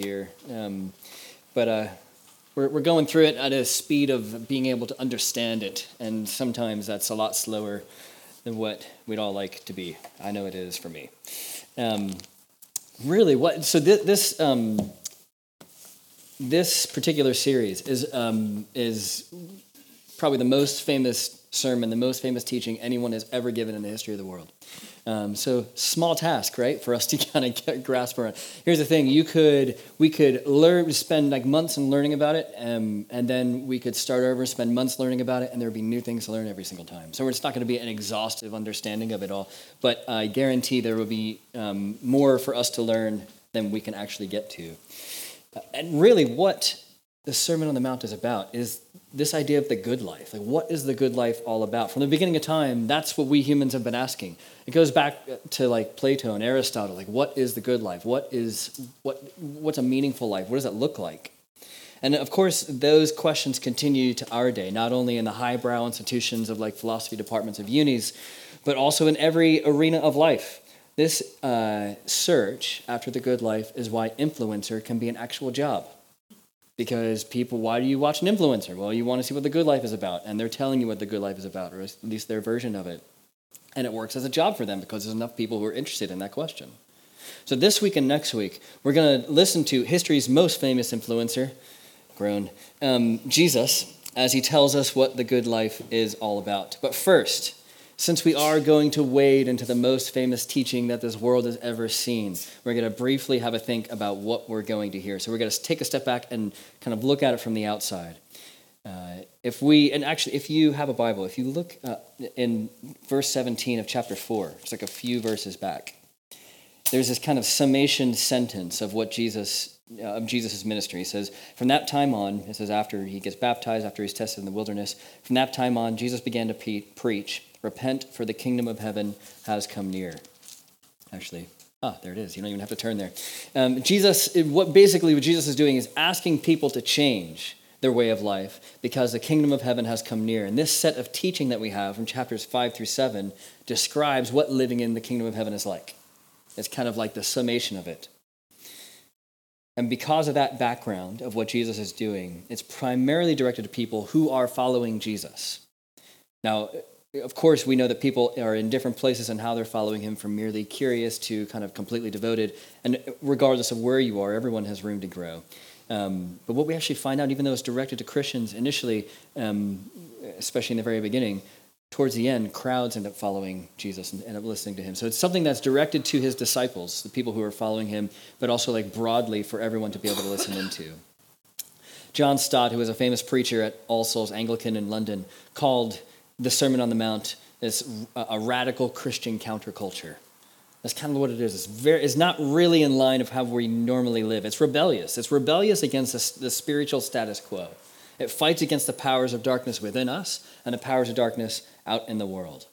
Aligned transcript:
year. 0.00 0.30
Um, 0.50 0.92
but 1.54 1.68
uh, 1.68 1.86
we're, 2.54 2.68
we're 2.68 2.80
going 2.80 3.06
through 3.06 3.24
it 3.26 3.36
at 3.36 3.52
a 3.52 3.64
speed 3.64 4.10
of 4.10 4.48
being 4.48 4.66
able 4.66 4.86
to 4.86 5.00
understand 5.00 5.62
it, 5.62 5.88
and 5.98 6.28
sometimes 6.28 6.86
that's 6.86 7.10
a 7.10 7.14
lot 7.14 7.36
slower 7.36 7.82
than 8.44 8.56
what 8.56 8.88
we'd 9.06 9.18
all 9.18 9.32
like 9.32 9.64
to 9.66 9.72
be. 9.72 9.96
I 10.22 10.32
know 10.32 10.46
it 10.46 10.54
is 10.54 10.76
for 10.76 10.88
me. 10.88 11.10
Um, 11.76 12.14
really, 13.04 13.36
what? 13.36 13.64
So 13.64 13.80
this 13.80 14.02
this, 14.02 14.40
um, 14.40 14.90
this 16.38 16.86
particular 16.86 17.34
series 17.34 17.82
is 17.82 18.12
um, 18.12 18.66
is 18.74 19.32
probably 20.18 20.38
the 20.38 20.44
most 20.44 20.82
famous 20.82 21.39
sermon, 21.50 21.90
the 21.90 21.96
most 21.96 22.22
famous 22.22 22.44
teaching 22.44 22.78
anyone 22.80 23.12
has 23.12 23.26
ever 23.32 23.50
given 23.50 23.74
in 23.74 23.82
the 23.82 23.88
history 23.88 24.14
of 24.14 24.18
the 24.18 24.24
world. 24.24 24.52
Um, 25.06 25.34
so 25.34 25.66
small 25.74 26.14
task, 26.14 26.58
right, 26.58 26.82
for 26.82 26.94
us 26.94 27.06
to 27.08 27.16
kind 27.32 27.44
of 27.44 27.66
get 27.66 27.82
grasp 27.82 28.18
around. 28.18 28.36
Here's 28.64 28.78
the 28.78 28.84
thing: 28.84 29.06
you 29.06 29.24
could, 29.24 29.78
we 29.98 30.10
could 30.10 30.46
learn, 30.46 30.92
spend 30.92 31.30
like 31.30 31.44
months 31.44 31.76
in 31.76 31.90
learning 31.90 32.12
about 32.12 32.36
it, 32.36 32.52
um, 32.56 33.06
and 33.10 33.28
then 33.28 33.66
we 33.66 33.78
could 33.78 33.96
start 33.96 34.22
over, 34.22 34.46
spend 34.46 34.74
months 34.74 34.98
learning 34.98 35.20
about 35.20 35.42
it, 35.42 35.50
and 35.52 35.60
there 35.60 35.68
would 35.68 35.74
be 35.74 35.82
new 35.82 36.00
things 36.00 36.26
to 36.26 36.32
learn 36.32 36.46
every 36.46 36.64
single 36.64 36.84
time. 36.84 37.12
So 37.12 37.26
it's 37.28 37.42
not 37.42 37.54
going 37.54 37.66
to 37.66 37.66
be 37.66 37.78
an 37.78 37.88
exhaustive 37.88 38.54
understanding 38.54 39.12
of 39.12 39.22
it 39.22 39.30
all, 39.30 39.50
but 39.80 40.04
I 40.08 40.26
guarantee 40.28 40.80
there 40.80 40.96
will 40.96 41.04
be 41.06 41.40
um, 41.54 41.98
more 42.02 42.38
for 42.38 42.54
us 42.54 42.70
to 42.70 42.82
learn 42.82 43.26
than 43.52 43.70
we 43.70 43.80
can 43.80 43.94
actually 43.94 44.28
get 44.28 44.50
to. 44.50 44.76
And 45.74 46.00
really, 46.00 46.24
what 46.24 46.80
the 47.24 47.34
Sermon 47.34 47.68
on 47.68 47.74
the 47.74 47.80
Mount 47.80 48.02
is 48.02 48.12
about 48.12 48.54
is 48.54 48.80
this 49.12 49.34
idea 49.34 49.58
of 49.58 49.68
the 49.68 49.76
good 49.76 50.00
life. 50.00 50.32
Like, 50.32 50.42
what 50.42 50.70
is 50.70 50.84
the 50.84 50.94
good 50.94 51.14
life 51.14 51.40
all 51.44 51.62
about? 51.62 51.90
From 51.90 52.00
the 52.00 52.06
beginning 52.06 52.34
of 52.36 52.42
time, 52.42 52.86
that's 52.86 53.18
what 53.18 53.26
we 53.26 53.42
humans 53.42 53.72
have 53.72 53.84
been 53.84 53.94
asking. 53.94 54.36
It 54.66 54.70
goes 54.70 54.90
back 54.90 55.18
to 55.50 55.68
like 55.68 55.96
Plato 55.96 56.34
and 56.34 56.42
Aristotle. 56.42 56.96
Like, 56.96 57.08
what 57.08 57.36
is 57.36 57.54
the 57.54 57.60
good 57.60 57.82
life? 57.82 58.04
What 58.04 58.28
is 58.32 58.88
what? 59.02 59.22
What's 59.38 59.78
a 59.78 59.82
meaningful 59.82 60.28
life? 60.28 60.48
What 60.48 60.56
does 60.56 60.64
it 60.64 60.72
look 60.72 60.98
like? 60.98 61.32
And 62.02 62.14
of 62.14 62.30
course, 62.30 62.62
those 62.62 63.12
questions 63.12 63.58
continue 63.58 64.14
to 64.14 64.30
our 64.32 64.50
day, 64.50 64.70
not 64.70 64.90
only 64.90 65.18
in 65.18 65.26
the 65.26 65.32
highbrow 65.32 65.84
institutions 65.84 66.48
of 66.48 66.58
like 66.58 66.74
philosophy 66.74 67.16
departments 67.16 67.58
of 67.58 67.68
unis, 67.68 68.14
but 68.64 68.76
also 68.76 69.06
in 69.06 69.18
every 69.18 69.62
arena 69.66 69.98
of 69.98 70.16
life. 70.16 70.60
This 70.96 71.22
uh, 71.42 71.96
search 72.06 72.82
after 72.88 73.10
the 73.10 73.20
good 73.20 73.42
life 73.42 73.70
is 73.76 73.90
why 73.90 74.10
influencer 74.10 74.82
can 74.82 74.98
be 74.98 75.10
an 75.10 75.16
actual 75.16 75.50
job 75.50 75.86
because 76.80 77.24
people 77.24 77.58
why 77.58 77.78
do 77.78 77.84
you 77.84 77.98
watch 77.98 78.22
an 78.22 78.28
influencer? 78.28 78.74
Well 78.74 78.90
you 78.90 79.04
want 79.04 79.18
to 79.18 79.22
see 79.22 79.34
what 79.34 79.42
the 79.42 79.50
good 79.50 79.66
life 79.66 79.84
is 79.84 79.92
about 79.92 80.22
and 80.24 80.40
they're 80.40 80.48
telling 80.48 80.80
you 80.80 80.86
what 80.86 80.98
the 80.98 81.04
good 81.04 81.20
life 81.20 81.36
is 81.36 81.44
about 81.44 81.74
or 81.74 81.82
at 81.82 81.94
least 82.02 82.26
their 82.26 82.40
version 82.40 82.74
of 82.74 82.86
it. 82.86 83.02
And 83.76 83.86
it 83.86 83.92
works 83.92 84.16
as 84.16 84.24
a 84.24 84.30
job 84.30 84.56
for 84.56 84.64
them 84.64 84.80
because 84.80 85.04
there's 85.04 85.14
enough 85.14 85.36
people 85.36 85.58
who 85.58 85.66
are 85.66 85.74
interested 85.74 86.10
in 86.10 86.20
that 86.20 86.32
question. 86.32 86.70
So 87.44 87.54
this 87.54 87.82
week 87.82 87.96
and 87.96 88.08
next 88.08 88.32
week 88.32 88.62
we're 88.82 88.94
going 88.94 89.22
to 89.22 89.30
listen 89.30 89.62
to 89.64 89.82
history's 89.82 90.26
most 90.26 90.58
famous 90.58 90.90
influencer 90.90 91.50
grown 92.16 92.48
um, 92.80 93.20
jesus 93.28 93.94
as 94.16 94.32
he 94.32 94.40
tells 94.40 94.74
us 94.74 94.96
what 94.96 95.18
the 95.18 95.24
good 95.24 95.46
life 95.46 95.82
is 95.90 96.14
all 96.14 96.38
about. 96.38 96.78
But 96.80 96.94
first 96.94 97.54
since 98.00 98.24
we 98.24 98.34
are 98.34 98.60
going 98.60 98.90
to 98.90 99.02
wade 99.02 99.46
into 99.46 99.66
the 99.66 99.74
most 99.74 100.14
famous 100.14 100.46
teaching 100.46 100.86
that 100.86 101.02
this 101.02 101.18
world 101.18 101.44
has 101.44 101.58
ever 101.58 101.86
seen, 101.86 102.34
we're 102.64 102.72
going 102.72 102.90
to 102.90 102.90
briefly 102.90 103.40
have 103.40 103.52
a 103.52 103.58
think 103.58 103.92
about 103.92 104.16
what 104.16 104.48
we're 104.48 104.62
going 104.62 104.92
to 104.92 104.98
hear. 104.98 105.18
So 105.18 105.30
we're 105.30 105.36
going 105.36 105.50
to 105.50 105.62
take 105.62 105.82
a 105.82 105.84
step 105.84 106.06
back 106.06 106.24
and 106.30 106.54
kind 106.80 106.94
of 106.94 107.04
look 107.04 107.22
at 107.22 107.34
it 107.34 107.40
from 107.40 107.52
the 107.52 107.66
outside. 107.66 108.16
Uh, 108.86 109.16
if 109.42 109.60
we, 109.60 109.92
and 109.92 110.02
actually, 110.02 110.34
if 110.34 110.48
you 110.48 110.72
have 110.72 110.88
a 110.88 110.94
Bible, 110.94 111.26
if 111.26 111.36
you 111.36 111.44
look 111.44 111.76
uh, 111.84 111.96
in 112.36 112.70
verse 113.06 113.28
17 113.28 113.78
of 113.78 113.86
chapter 113.86 114.16
4, 114.16 114.54
it's 114.62 114.72
like 114.72 114.82
a 114.82 114.86
few 114.86 115.20
verses 115.20 115.58
back, 115.58 115.96
there's 116.90 117.08
this 117.08 117.18
kind 117.18 117.38
of 117.38 117.44
summation 117.44 118.14
sentence 118.14 118.80
of 118.80 118.94
what 118.94 119.10
Jesus 119.10 119.76
uh, 119.98 120.04
of 120.04 120.24
Jesus' 120.24 120.64
ministry. 120.64 121.00
He 121.00 121.04
says, 121.04 121.30
From 121.54 121.68
that 121.68 121.86
time 121.86 122.14
on, 122.14 122.38
it 122.48 122.56
says, 122.56 122.70
after 122.70 123.04
he 123.04 123.20
gets 123.20 123.36
baptized, 123.36 123.84
after 123.84 124.02
he's 124.02 124.14
tested 124.14 124.38
in 124.38 124.46
the 124.46 124.52
wilderness, 124.52 124.94
from 125.22 125.34
that 125.34 125.52
time 125.52 125.76
on, 125.76 125.98
Jesus 125.98 126.20
began 126.20 126.48
to 126.48 126.54
pe- 126.54 126.80
preach 126.80 127.42
Repent, 127.62 128.04
for 128.12 128.24
the 128.24 128.32
kingdom 128.32 128.66
of 128.68 128.78
heaven 128.78 129.14
has 129.44 129.66
come 129.66 129.90
near. 129.90 130.16
Actually, 131.12 131.48
ah, 131.82 131.98
there 132.02 132.12
it 132.12 132.18
is. 132.18 132.36
You 132.36 132.42
don't 132.42 132.50
even 132.50 132.60
have 132.60 132.68
to 132.70 132.76
turn 132.76 132.98
there. 132.98 133.12
Um, 133.54 133.82
Jesus, 133.82 134.34
what 134.34 134.72
basically 134.72 135.14
what 135.14 135.22
Jesus 135.22 135.46
is 135.46 135.56
doing 135.56 135.76
is 135.76 135.88
asking 135.96 136.40
people 136.40 136.70
to 136.70 136.80
change 136.80 137.56
their 137.80 137.92
way 137.92 138.10
of 138.10 138.20
life 138.20 138.60
because 138.82 139.12
the 139.12 139.18
kingdom 139.18 139.52
of 139.52 139.62
heaven 139.62 139.84
has 139.84 140.02
come 140.02 140.24
near. 140.24 140.44
And 140.44 140.56
this 140.56 140.72
set 140.72 140.96
of 140.96 141.12
teaching 141.12 141.48
that 141.48 141.60
we 141.60 141.70
have 141.70 141.96
from 141.96 142.06
chapters 142.06 142.44
5 142.44 142.74
through 142.74 142.86
7 142.86 143.32
describes 143.66 144.32
what 144.32 144.50
living 144.50 144.80
in 144.80 144.94
the 144.94 145.00
kingdom 145.00 145.26
of 145.26 145.34
heaven 145.34 145.52
is 145.52 145.66
like. 145.66 145.96
It's 146.56 146.68
kind 146.68 146.88
of 146.88 146.96
like 146.96 147.14
the 147.14 147.22
summation 147.22 147.76
of 147.76 147.86
it. 147.86 148.08
And 149.76 149.88
because 149.88 150.28
of 150.28 150.34
that 150.34 150.58
background 150.58 151.22
of 151.22 151.34
what 151.34 151.48
Jesus 151.48 151.78
is 151.78 151.92
doing, 151.92 152.44
it's 152.50 152.60
primarily 152.60 153.34
directed 153.34 153.62
to 153.62 153.68
people 153.68 154.06
who 154.06 154.28
are 154.28 154.48
following 154.48 155.00
Jesus. 155.00 155.60
Now, 156.44 156.70
of 157.14 157.34
course, 157.34 157.66
we 157.66 157.74
know 157.74 157.88
that 157.88 158.00
people 158.00 158.34
are 158.38 158.54
in 158.54 158.70
different 158.70 158.96
places 158.96 159.28
and 159.28 159.40
how 159.40 159.54
they're 159.54 159.64
following 159.64 160.00
him 160.00 160.14
from 160.14 160.36
merely 160.36 160.64
curious 160.64 161.18
to 161.18 161.46
kind 161.46 161.64
of 161.64 161.74
completely 161.74 162.10
devoted. 162.10 162.54
And 162.84 163.02
regardless 163.20 163.72
of 163.72 163.78
where 163.78 163.98
you 163.98 164.20
are, 164.20 164.32
everyone 164.32 164.64
has 164.66 164.84
room 164.84 165.00
to 165.00 165.08
grow. 165.08 165.42
Um, 165.88 166.38
but 166.46 166.52
what 166.52 166.68
we 166.68 166.74
actually 166.74 166.94
find 166.94 167.20
out, 167.20 167.32
even 167.32 167.44
though 167.44 167.52
it's 167.52 167.62
directed 167.62 167.98
to 167.98 168.04
Christians 168.04 168.54
initially, 168.54 169.08
um, 169.36 169.90
especially 170.38 170.74
in 170.74 170.76
the 170.76 170.84
very 170.84 171.00
beginning, 171.00 171.42
towards 171.90 172.14
the 172.14 172.28
end, 172.28 172.52
crowds 172.52 172.96
end 172.96 173.08
up 173.08 173.16
following 173.16 173.68
Jesus 173.76 174.12
and 174.12 174.22
end 174.22 174.36
up 174.36 174.44
listening 174.44 174.76
to 174.76 174.82
him. 174.82 174.94
So 174.94 175.06
it's 175.06 175.18
something 175.18 175.42
that's 175.42 175.60
directed 175.60 176.04
to 176.06 176.20
his 176.20 176.36
disciples, 176.36 177.02
the 177.02 177.08
people 177.08 177.32
who 177.32 177.42
are 177.42 177.50
following 177.50 177.88
him, 177.88 178.08
but 178.38 178.50
also 178.50 178.70
like 178.70 178.94
broadly 178.94 179.42
for 179.42 179.60
everyone 179.60 179.90
to 179.90 179.98
be 179.98 180.08
able 180.08 180.22
to 180.22 180.28
listen 180.28 180.56
into. 180.56 180.92
John 182.12 182.38
Stott, 182.38 182.70
who 182.70 182.78
was 182.78 182.88
a 182.88 182.94
famous 182.94 183.22
preacher 183.22 183.62
at 183.62 183.80
All 183.88 184.04
Souls 184.04 184.30
Anglican 184.30 184.76
in 184.76 184.90
London, 184.90 185.24
called 185.54 186.00
the 186.40 186.50
Sermon 186.50 186.80
on 186.80 186.88
the 186.88 186.94
Mount 186.94 187.36
is 187.60 188.06
a 188.16 188.40
radical 188.40 188.88
Christian 188.88 189.38
counterculture. 189.38 190.16
That's 190.82 190.94
kind 190.94 191.12
of 191.12 191.20
what 191.20 191.28
it 191.28 191.40
is. 191.40 191.54
It's, 191.54 191.66
very, 191.66 192.02
it's 192.02 192.16
not 192.16 192.36
really 192.38 192.82
in 192.82 192.96
line 192.96 193.20
of 193.20 193.28
how 193.28 193.44
we 193.44 193.68
normally 193.68 194.22
live. 194.22 194.46
It's 194.46 194.60
rebellious. 194.60 195.18
It's 195.18 195.30
rebellious 195.30 195.82
against 195.82 196.40
the, 196.40 196.50
spiritual 196.50 197.02
status 197.02 197.38
quo. 197.38 197.68
It 198.18 198.30
fights 198.30 198.62
against 198.62 198.86
the 198.86 198.94
powers 198.94 199.34
of 199.34 199.42
darkness 199.42 199.82
within 199.82 200.08
us 200.08 200.46
and 200.64 200.72
the 200.72 200.78
powers 200.78 201.10
of 201.10 201.16
darkness 201.16 201.62
out 201.86 202.08
in 202.08 202.16
the 202.16 202.26
world. 202.26 202.66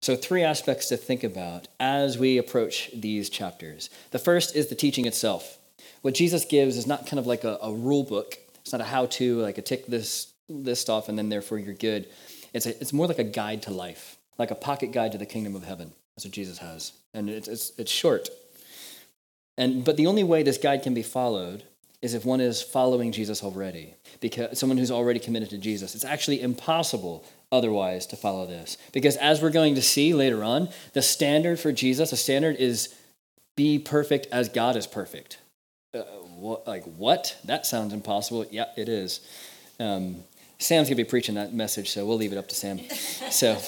So, 0.00 0.14
three 0.14 0.44
aspects 0.44 0.88
to 0.88 0.96
think 0.96 1.24
about 1.24 1.66
as 1.80 2.18
we 2.18 2.38
approach 2.38 2.90
these 2.94 3.28
chapters. 3.28 3.90
The 4.12 4.18
first 4.20 4.54
is 4.54 4.68
the 4.68 4.76
teaching 4.76 5.06
itself. 5.06 5.58
What 6.02 6.14
Jesus 6.14 6.44
gives 6.44 6.76
is 6.76 6.86
not 6.86 7.06
kind 7.06 7.18
of 7.18 7.26
like 7.26 7.42
a, 7.42 7.58
a 7.60 7.72
rule 7.72 8.04
book, 8.04 8.38
it's 8.60 8.70
not 8.70 8.80
a 8.80 8.84
how 8.84 9.06
to, 9.06 9.40
like 9.40 9.58
a 9.58 9.62
tick 9.62 9.86
this 9.86 10.32
list 10.48 10.88
off 10.88 11.08
and 11.08 11.18
then 11.18 11.28
therefore 11.28 11.58
you're 11.58 11.74
good. 11.74 12.06
It's, 12.52 12.66
a, 12.66 12.70
it's 12.80 12.92
more 12.92 13.06
like 13.06 13.18
a 13.18 13.24
guide 13.24 13.62
to 13.62 13.70
life, 13.70 14.16
like 14.38 14.50
a 14.50 14.54
pocket 14.54 14.92
guide 14.92 15.12
to 15.12 15.18
the 15.18 15.26
kingdom 15.26 15.54
of 15.54 15.64
heaven. 15.64 15.92
That's 16.16 16.24
what 16.24 16.32
Jesus 16.32 16.58
has. 16.58 16.92
And 17.14 17.30
it's, 17.30 17.48
it's, 17.48 17.72
it's 17.78 17.90
short. 17.90 18.28
And, 19.56 19.84
but 19.84 19.96
the 19.96 20.06
only 20.06 20.24
way 20.24 20.42
this 20.42 20.58
guide 20.58 20.82
can 20.82 20.94
be 20.94 21.02
followed 21.02 21.64
is 22.00 22.14
if 22.14 22.24
one 22.24 22.40
is 22.40 22.62
following 22.62 23.10
Jesus 23.10 23.42
already, 23.42 23.94
because 24.20 24.58
someone 24.58 24.78
who's 24.78 24.90
already 24.90 25.18
committed 25.18 25.50
to 25.50 25.58
Jesus. 25.58 25.94
It's 25.94 26.04
actually 26.04 26.40
impossible 26.40 27.24
otherwise 27.50 28.06
to 28.06 28.16
follow 28.16 28.46
this. 28.46 28.76
Because 28.92 29.16
as 29.16 29.42
we're 29.42 29.50
going 29.50 29.74
to 29.74 29.82
see 29.82 30.14
later 30.14 30.44
on, 30.44 30.68
the 30.92 31.02
standard 31.02 31.58
for 31.58 31.72
Jesus, 31.72 32.10
the 32.10 32.16
standard 32.16 32.56
is 32.56 32.94
be 33.56 33.80
perfect 33.80 34.28
as 34.30 34.48
God 34.48 34.76
is 34.76 34.86
perfect. 34.86 35.38
Uh, 35.92 36.02
what, 36.36 36.66
like, 36.68 36.84
what? 36.84 37.36
That 37.44 37.66
sounds 37.66 37.92
impossible. 37.92 38.46
Yeah, 38.50 38.66
it 38.76 38.88
is. 38.88 39.20
Um, 39.80 40.22
Sam's 40.60 40.88
going 40.88 40.96
to 40.96 41.04
be 41.04 41.08
preaching 41.08 41.36
that 41.36 41.54
message, 41.54 41.90
so 41.90 42.04
we'll 42.04 42.16
leave 42.16 42.32
it 42.32 42.38
up 42.38 42.48
to 42.48 42.54
Sam. 42.54 42.80
So, 43.30 43.54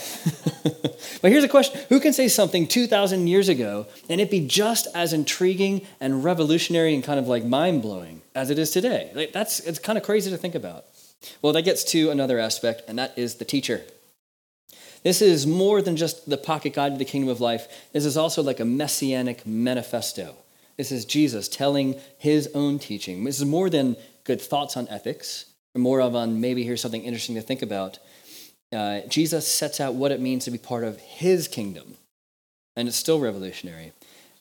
but 1.23 1.31
here's 1.31 1.45
a 1.45 1.49
question 1.49 1.81
Who 1.89 2.01
can 2.01 2.13
say 2.13 2.27
something 2.27 2.67
2,000 2.67 3.29
years 3.29 3.49
ago 3.49 3.87
and 4.09 4.21
it 4.21 4.29
be 4.29 4.45
just 4.45 4.89
as 4.93 5.13
intriguing 5.13 5.87
and 6.01 6.25
revolutionary 6.25 6.95
and 6.95 7.05
kind 7.05 7.21
of 7.21 7.29
like 7.29 7.45
mind 7.45 7.83
blowing 7.83 8.23
as 8.35 8.51
it 8.51 8.59
is 8.59 8.73
today? 8.73 9.13
Like, 9.15 9.33
that's, 9.33 9.61
it's 9.61 9.79
kind 9.79 9.99
of 9.99 10.05
crazy 10.05 10.31
to 10.31 10.37
think 10.37 10.57
about. 10.57 10.85
Well, 11.43 11.53
that 11.53 11.63
gets 11.63 11.85
to 11.85 12.11
another 12.11 12.41
aspect, 12.41 12.83
and 12.89 12.99
that 12.99 13.17
is 13.17 13.37
the 13.37 13.45
teacher. 13.45 13.83
This 15.05 15.23
is 15.23 15.47
more 15.47 15.81
than 15.81 15.97
just 15.97 16.29
the 16.29 16.37
pocket 16.37 16.75
guide 16.75 16.93
to 16.93 16.99
the 16.99 17.05
kingdom 17.05 17.29
of 17.29 17.41
life. 17.41 17.69
This 17.93 18.05
is 18.05 18.17
also 18.17 18.43
like 18.43 18.59
a 18.59 18.65
messianic 18.65 19.47
manifesto. 19.47 20.35
This 20.77 20.91
is 20.91 21.05
Jesus 21.05 21.49
telling 21.49 22.01
his 22.19 22.51
own 22.53 22.81
teaching. 22.81 23.23
This 23.23 23.39
is 23.39 23.45
more 23.45 23.71
than 23.71 23.97
good 24.25 24.41
thoughts 24.41 24.77
on 24.77 24.89
ethics 24.89 25.50
more 25.77 26.01
of 26.01 26.15
on 26.15 26.41
maybe 26.41 26.65
here's 26.65 26.81
something 26.81 27.05
interesting 27.05 27.37
to 27.37 27.43
think 27.43 27.63
about. 27.63 27.99
Uh, 28.73 29.01
Jesus 29.09 29.47
sets 29.47 29.81
out 29.81 29.95
what 29.95 30.13
it 30.13 30.21
means 30.21 30.45
to 30.45 30.51
be 30.51 30.59
part 30.59 30.85
of 30.85 31.01
his 31.01 31.49
kingdom, 31.49 31.97
and 32.77 32.89
it's 32.89 32.97
still 32.97 33.21
revolutionary. 33.21 33.93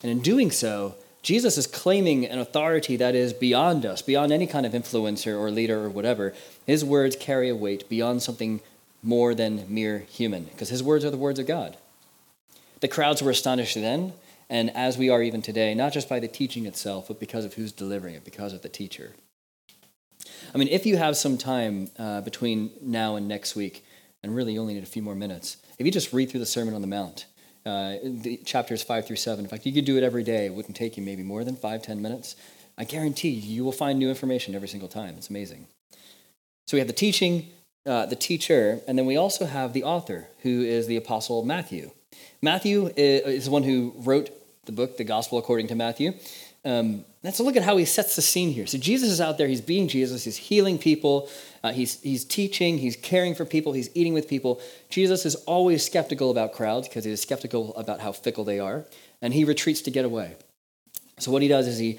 And 0.02 0.10
in 0.10 0.20
doing 0.20 0.50
so, 0.50 0.94
Jesus 1.22 1.58
is 1.58 1.66
claiming 1.66 2.24
an 2.24 2.38
authority 2.38 2.96
that 2.96 3.14
is 3.14 3.32
beyond 3.32 3.84
us, 3.84 4.02
beyond 4.02 4.32
any 4.32 4.46
kind 4.46 4.64
of 4.64 4.72
influencer 4.72 5.38
or 5.38 5.50
leader 5.50 5.84
or 5.84 5.90
whatever. 5.90 6.32
His 6.66 6.84
words 6.84 7.16
carry 7.16 7.48
a 7.48 7.56
weight 7.56 7.88
beyond 7.88 8.22
something 8.22 8.60
more 9.02 9.34
than 9.34 9.64
mere 9.68 10.00
human, 10.00 10.44
because 10.44 10.68
his 10.68 10.82
words 10.82 11.04
are 11.04 11.10
the 11.10 11.16
words 11.16 11.38
of 11.38 11.46
God. 11.46 11.76
The 12.80 12.88
crowds 12.88 13.22
were 13.22 13.30
astonished 13.30 13.74
then, 13.74 14.14
and 14.48 14.74
as 14.76 14.96
we 14.96 15.10
are 15.10 15.22
even 15.22 15.42
today, 15.42 15.74
not 15.74 15.92
just 15.92 16.08
by 16.08 16.20
the 16.20 16.28
teaching 16.28 16.66
itself, 16.66 17.08
but 17.08 17.20
because 17.20 17.44
of 17.44 17.54
who's 17.54 17.72
delivering 17.72 18.14
it, 18.14 18.24
because 18.24 18.52
of 18.52 18.62
the 18.62 18.68
teacher. 18.68 19.12
I 20.54 20.58
mean, 20.58 20.68
if 20.68 20.84
you 20.84 20.96
have 20.96 21.16
some 21.16 21.38
time 21.38 21.90
uh, 21.98 22.20
between 22.22 22.70
now 22.82 23.16
and 23.16 23.28
next 23.28 23.54
week, 23.54 23.84
and 24.22 24.34
really 24.34 24.54
you 24.54 24.60
only 24.60 24.74
need 24.74 24.82
a 24.82 24.86
few 24.86 25.02
more 25.02 25.14
minutes, 25.14 25.56
if 25.78 25.86
you 25.86 25.92
just 25.92 26.12
read 26.12 26.30
through 26.30 26.40
the 26.40 26.46
Sermon 26.46 26.74
on 26.74 26.80
the 26.80 26.86
Mount, 26.86 27.26
uh, 27.64 27.94
the 28.02 28.38
chapters 28.44 28.82
five 28.82 29.06
through 29.06 29.16
seven, 29.16 29.44
in 29.44 29.50
fact, 29.50 29.64
you 29.64 29.72
could 29.72 29.84
do 29.84 29.96
it 29.96 30.02
every 30.02 30.22
day. 30.24 30.46
It 30.46 30.54
wouldn't 30.54 30.76
take 30.76 30.96
you 30.96 31.02
maybe 31.02 31.22
more 31.22 31.44
than 31.44 31.56
five, 31.56 31.82
ten 31.82 32.02
minutes. 32.02 32.36
I 32.76 32.84
guarantee 32.84 33.28
you 33.28 33.64
will 33.64 33.72
find 33.72 33.98
new 33.98 34.08
information 34.08 34.54
every 34.54 34.68
single 34.68 34.88
time. 34.88 35.14
It's 35.16 35.30
amazing. 35.30 35.66
So 36.66 36.76
we 36.76 36.78
have 36.78 36.88
the 36.88 36.94
teaching, 36.94 37.48
uh, 37.86 38.06
the 38.06 38.16
teacher, 38.16 38.80
and 38.88 38.98
then 38.98 39.06
we 39.06 39.16
also 39.16 39.46
have 39.46 39.72
the 39.72 39.84
author, 39.84 40.28
who 40.42 40.62
is 40.62 40.86
the 40.86 40.96
Apostle 40.96 41.44
Matthew. 41.44 41.90
Matthew 42.42 42.90
is 42.96 43.44
the 43.44 43.50
one 43.50 43.62
who 43.62 43.92
wrote 43.98 44.30
the 44.64 44.72
book, 44.72 44.96
the 44.96 45.04
Gospel 45.04 45.38
according 45.38 45.68
to 45.68 45.74
Matthew. 45.74 46.12
Um, 46.64 47.06
let's 47.22 47.40
look 47.40 47.56
at 47.56 47.62
how 47.62 47.76
he 47.78 47.84
sets 47.86 48.16
the 48.16 48.22
scene 48.22 48.50
here. 48.50 48.66
So 48.66 48.76
Jesus 48.76 49.10
is 49.10 49.20
out 49.20 49.38
there, 49.38 49.48
he's 49.48 49.62
being 49.62 49.88
Jesus, 49.88 50.24
he's 50.24 50.36
healing 50.36 50.78
people, 50.78 51.30
uh, 51.62 51.72
he's, 51.72 52.00
he's 52.02 52.24
teaching, 52.24 52.78
he's 52.78 52.96
caring 52.96 53.34
for 53.34 53.44
people, 53.44 53.72
he's 53.72 53.90
eating 53.94 54.12
with 54.12 54.28
people. 54.28 54.60
Jesus 54.90 55.24
is 55.24 55.36
always 55.36 55.84
skeptical 55.84 56.30
about 56.30 56.52
crowds 56.52 56.88
because 56.88 57.04
he 57.04 57.12
is 57.12 57.22
skeptical 57.22 57.74
about 57.76 58.00
how 58.00 58.12
fickle 58.12 58.44
they 58.44 58.58
are, 58.58 58.84
and 59.22 59.32
he 59.32 59.44
retreats 59.44 59.80
to 59.82 59.90
get 59.90 60.04
away. 60.04 60.36
So 61.18 61.30
what 61.30 61.42
he 61.42 61.48
does 61.48 61.66
is 61.66 61.78
he 61.78 61.98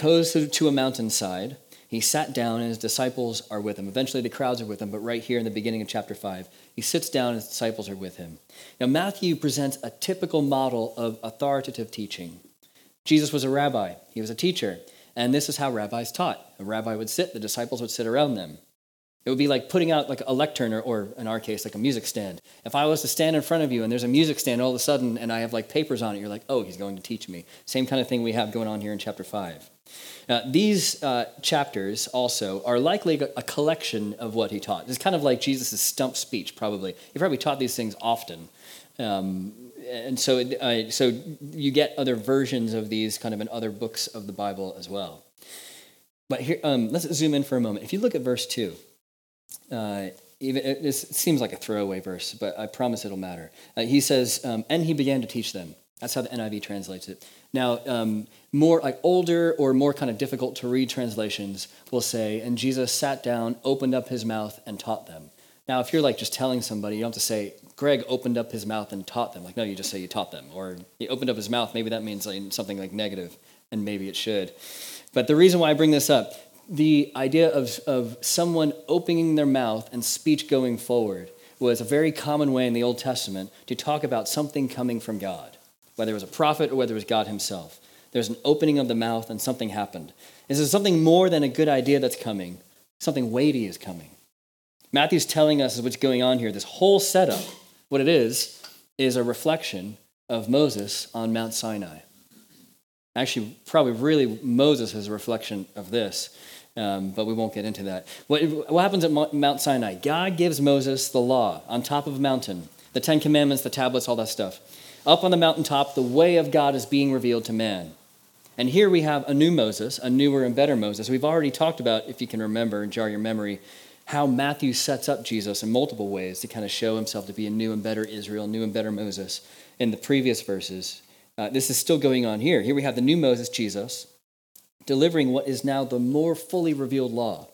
goes 0.00 0.32
to 0.32 0.68
a 0.68 0.72
mountainside, 0.72 1.56
he 1.88 2.00
sat 2.00 2.34
down 2.34 2.60
and 2.60 2.68
his 2.68 2.78
disciples 2.78 3.42
are 3.48 3.60
with 3.60 3.78
him. 3.78 3.86
Eventually 3.86 4.22
the 4.22 4.28
crowds 4.28 4.60
are 4.60 4.66
with 4.66 4.82
him, 4.82 4.90
but 4.90 4.98
right 4.98 5.22
here 5.22 5.38
in 5.38 5.44
the 5.44 5.50
beginning 5.50 5.82
of 5.82 5.88
chapter 5.88 6.14
5, 6.14 6.48
he 6.74 6.82
sits 6.82 7.08
down 7.08 7.28
and 7.28 7.36
his 7.36 7.48
disciples 7.48 7.88
are 7.88 7.94
with 7.94 8.16
him. 8.16 8.38
Now 8.80 8.86
Matthew 8.86 9.36
presents 9.36 9.78
a 9.82 9.90
typical 9.90 10.42
model 10.42 10.94
of 10.96 11.18
authoritative 11.22 11.92
teaching. 11.92 12.40
Jesus 13.06 13.32
was 13.32 13.44
a 13.44 13.48
rabbi, 13.48 13.94
he 14.10 14.20
was 14.20 14.30
a 14.30 14.34
teacher, 14.34 14.78
and 15.14 15.32
this 15.32 15.48
is 15.48 15.56
how 15.56 15.70
rabbis 15.70 16.12
taught. 16.12 16.44
A 16.58 16.64
rabbi 16.64 16.94
would 16.94 17.08
sit, 17.08 17.32
the 17.32 17.40
disciples 17.40 17.80
would 17.80 17.90
sit 17.90 18.06
around 18.06 18.34
them. 18.34 18.58
It 19.24 19.30
would 19.30 19.38
be 19.38 19.48
like 19.48 19.68
putting 19.68 19.90
out 19.90 20.08
like 20.08 20.22
a 20.24 20.32
lectern 20.32 20.72
or, 20.72 20.80
or, 20.80 21.08
in 21.18 21.26
our 21.26 21.40
case, 21.40 21.64
like 21.64 21.74
a 21.74 21.78
music 21.78 22.06
stand. 22.06 22.40
If 22.64 22.76
I 22.76 22.86
was 22.86 23.00
to 23.02 23.08
stand 23.08 23.34
in 23.34 23.42
front 23.42 23.64
of 23.64 23.72
you 23.72 23.82
and 23.82 23.90
there's 23.90 24.04
a 24.04 24.08
music 24.08 24.38
stand 24.38 24.62
all 24.62 24.70
of 24.70 24.76
a 24.76 24.78
sudden 24.78 25.18
and 25.18 25.32
I 25.32 25.40
have 25.40 25.52
like 25.52 25.68
papers 25.68 26.00
on 26.00 26.14
it, 26.14 26.20
you're 26.20 26.28
like, 26.28 26.44
oh, 26.48 26.62
he's 26.62 26.76
going 26.76 26.94
to 26.94 27.02
teach 27.02 27.28
me. 27.28 27.44
Same 27.64 27.86
kind 27.86 28.00
of 28.00 28.08
thing 28.08 28.22
we 28.22 28.32
have 28.32 28.52
going 28.52 28.68
on 28.68 28.80
here 28.80 28.92
in 28.92 29.00
chapter 29.00 29.24
5. 29.24 29.68
Now, 30.28 30.42
these 30.46 31.02
uh, 31.02 31.26
chapters 31.42 32.06
also 32.08 32.62
are 32.64 32.78
likely 32.78 33.20
a 33.36 33.42
collection 33.42 34.14
of 34.14 34.36
what 34.36 34.52
he 34.52 34.60
taught. 34.60 34.88
It's 34.88 34.98
kind 34.98 35.16
of 35.16 35.24
like 35.24 35.40
Jesus' 35.40 35.80
stump 35.80 36.16
speech, 36.16 36.54
probably. 36.54 36.94
He 37.12 37.18
probably 37.18 37.38
taught 37.38 37.58
these 37.58 37.74
things 37.74 37.96
often. 38.00 38.48
Um, 38.98 39.52
and 39.88 40.18
so, 40.18 40.38
uh, 40.38 40.90
so 40.90 41.12
you 41.52 41.70
get 41.70 41.94
other 41.96 42.16
versions 42.16 42.74
of 42.74 42.88
these 42.88 43.18
kind 43.18 43.34
of 43.34 43.40
in 43.40 43.48
other 43.50 43.70
books 43.70 44.06
of 44.06 44.26
the 44.26 44.32
Bible 44.32 44.74
as 44.78 44.88
well. 44.88 45.24
But 46.28 46.40
here, 46.40 46.58
um, 46.64 46.90
let's 46.90 47.12
zoom 47.12 47.34
in 47.34 47.44
for 47.44 47.56
a 47.56 47.60
moment. 47.60 47.84
If 47.84 47.92
you 47.92 48.00
look 48.00 48.14
at 48.14 48.22
verse 48.22 48.46
2, 48.46 48.74
uh, 49.70 50.06
even 50.40 50.62
it, 50.64 50.84
it, 50.84 50.92
seems 50.92 51.40
like 51.40 51.52
a 51.52 51.56
throwaway 51.56 52.00
verse, 52.00 52.34
but 52.34 52.58
I 52.58 52.66
promise 52.66 53.04
it'll 53.04 53.16
matter. 53.16 53.50
Uh, 53.76 53.82
he 53.82 54.00
says, 54.00 54.44
um, 54.44 54.64
and 54.68 54.84
he 54.84 54.92
began 54.92 55.20
to 55.20 55.26
teach 55.26 55.52
them. 55.52 55.74
That's 56.00 56.12
how 56.12 56.22
the 56.22 56.28
NIV 56.28 56.62
translates 56.62 57.08
it. 57.08 57.26
Now, 57.54 57.80
um, 57.86 58.26
more 58.52 58.80
like 58.80 58.98
older 59.02 59.54
or 59.58 59.72
more 59.72 59.94
kind 59.94 60.10
of 60.10 60.18
difficult 60.18 60.56
to 60.56 60.68
read 60.68 60.90
translations 60.90 61.68
will 61.90 62.02
say, 62.02 62.40
and 62.40 62.58
Jesus 62.58 62.92
sat 62.92 63.22
down, 63.22 63.56
opened 63.64 63.94
up 63.94 64.08
his 64.08 64.24
mouth, 64.24 64.60
and 64.66 64.78
taught 64.78 65.06
them. 65.06 65.30
Now, 65.66 65.80
if 65.80 65.92
you're 65.92 66.02
like 66.02 66.18
just 66.18 66.34
telling 66.34 66.60
somebody, 66.60 66.96
you 66.96 67.02
don't 67.02 67.08
have 67.08 67.14
to 67.14 67.20
say, 67.20 67.54
Greg 67.76 68.04
opened 68.08 68.38
up 68.38 68.52
his 68.52 68.64
mouth 68.64 68.92
and 68.92 69.06
taught 69.06 69.34
them. 69.34 69.44
Like, 69.44 69.56
no, 69.56 69.62
you 69.62 69.74
just 69.74 69.90
say 69.90 69.98
you 69.98 70.08
taught 70.08 70.32
them. 70.32 70.46
Or 70.54 70.76
he 70.98 71.08
opened 71.08 71.28
up 71.28 71.36
his 71.36 71.50
mouth, 71.50 71.74
maybe 71.74 71.90
that 71.90 72.02
means 72.02 72.26
like 72.26 72.52
something 72.52 72.78
like 72.78 72.92
negative, 72.92 73.36
and 73.70 73.84
maybe 73.84 74.08
it 74.08 74.16
should. 74.16 74.52
But 75.12 75.26
the 75.26 75.36
reason 75.36 75.60
why 75.60 75.70
I 75.70 75.74
bring 75.74 75.90
this 75.90 76.08
up, 76.08 76.32
the 76.68 77.12
idea 77.14 77.50
of, 77.50 77.78
of 77.86 78.16
someone 78.22 78.72
opening 78.88 79.34
their 79.34 79.46
mouth 79.46 79.92
and 79.92 80.04
speech 80.04 80.48
going 80.48 80.78
forward 80.78 81.30
was 81.58 81.80
a 81.80 81.84
very 81.84 82.12
common 82.12 82.52
way 82.52 82.66
in 82.66 82.72
the 82.72 82.82
Old 82.82 82.98
Testament 82.98 83.50
to 83.66 83.74
talk 83.74 84.04
about 84.04 84.28
something 84.28 84.68
coming 84.68 85.00
from 85.00 85.18
God, 85.18 85.56
whether 85.96 86.10
it 86.10 86.14
was 86.14 86.22
a 86.22 86.28
prophet 86.28 86.70
or 86.70 86.76
whether 86.76 86.92
it 86.92 86.96
was 86.96 87.04
God 87.04 87.26
himself. 87.26 87.80
There's 88.12 88.28
an 88.28 88.36
opening 88.44 88.78
of 88.78 88.88
the 88.88 88.94
mouth 88.94 89.30
and 89.30 89.40
something 89.40 89.70
happened. 89.70 90.12
This 90.48 90.58
is 90.58 90.70
something 90.70 91.02
more 91.02 91.28
than 91.28 91.42
a 91.42 91.48
good 91.48 91.68
idea 91.68 92.00
that's 92.00 92.16
coming, 92.16 92.58
something 92.98 93.30
weighty 93.30 93.66
is 93.66 93.78
coming. 93.78 94.10
Matthew's 94.92 95.26
telling 95.26 95.60
us 95.60 95.80
what's 95.80 95.96
going 95.96 96.22
on 96.22 96.38
here. 96.38 96.52
This 96.52 96.64
whole 96.64 97.00
setup, 97.00 97.42
what 97.88 98.00
it 98.00 98.08
is, 98.08 98.62
is 98.98 99.16
a 99.16 99.22
reflection 99.22 99.96
of 100.28 100.48
Moses 100.48 101.08
on 101.14 101.32
Mount 101.32 101.54
Sinai. 101.54 101.98
Actually, 103.14 103.56
probably 103.66 103.92
really 103.92 104.38
Moses 104.42 104.94
is 104.94 105.08
a 105.08 105.12
reflection 105.12 105.66
of 105.74 105.90
this, 105.90 106.36
um, 106.76 107.10
but 107.12 107.24
we 107.24 107.32
won't 107.32 107.54
get 107.54 107.64
into 107.64 107.84
that. 107.84 108.06
What, 108.26 108.42
what 108.70 108.82
happens 108.82 109.04
at 109.04 109.10
Mount 109.10 109.60
Sinai? 109.60 109.94
God 109.94 110.36
gives 110.36 110.60
Moses 110.60 111.08
the 111.08 111.20
law 111.20 111.62
on 111.68 111.82
top 111.82 112.06
of 112.06 112.16
a 112.16 112.20
mountain, 112.20 112.68
the 112.92 113.00
Ten 113.00 113.20
Commandments, 113.20 113.62
the 113.62 113.70
tablets, 113.70 114.08
all 114.08 114.16
that 114.16 114.28
stuff. 114.28 114.60
Up 115.06 115.22
on 115.22 115.30
the 115.30 115.36
mountaintop, 115.36 115.94
the 115.94 116.02
way 116.02 116.36
of 116.36 116.50
God 116.50 116.74
is 116.74 116.84
being 116.84 117.12
revealed 117.12 117.44
to 117.46 117.52
man. 117.52 117.94
And 118.58 118.68
here 118.70 118.90
we 118.90 119.02
have 119.02 119.28
a 119.28 119.34
new 119.34 119.50
Moses, 119.50 119.98
a 119.98 120.10
newer 120.10 120.44
and 120.44 120.56
better 120.56 120.76
Moses. 120.76 121.08
We've 121.08 121.24
already 121.24 121.50
talked 121.50 121.78
about, 121.78 122.08
if 122.08 122.20
you 122.20 122.26
can 122.26 122.40
remember 122.42 122.82
and 122.82 122.90
jar 122.90 123.08
your 123.08 123.18
memory, 123.18 123.60
how 124.06 124.26
Matthew 124.26 124.72
sets 124.72 125.08
up 125.08 125.24
Jesus 125.24 125.62
in 125.62 125.70
multiple 125.70 126.08
ways 126.08 126.40
to 126.40 126.48
kind 126.48 126.64
of 126.64 126.70
show 126.70 126.96
himself 126.96 127.26
to 127.26 127.32
be 127.32 127.46
a 127.46 127.50
new 127.50 127.72
and 127.72 127.82
better 127.82 128.04
Israel, 128.04 128.46
new 128.46 128.62
and 128.62 128.72
better 128.72 128.92
Moses 128.92 129.40
in 129.78 129.90
the 129.90 129.96
previous 129.96 130.42
verses. 130.42 131.02
Uh, 131.36 131.50
this 131.50 131.70
is 131.70 131.76
still 131.76 131.98
going 131.98 132.24
on 132.24 132.40
here. 132.40 132.62
Here 132.62 132.74
we 132.74 132.82
have 132.82 132.94
the 132.94 133.00
new 133.00 133.16
Moses, 133.16 133.48
Jesus, 133.48 134.06
delivering 134.86 135.30
what 135.30 135.48
is 135.48 135.64
now 135.64 135.84
the 135.84 135.98
more 135.98 136.36
fully 136.36 136.72
revealed 136.72 137.12
law. 137.12 137.48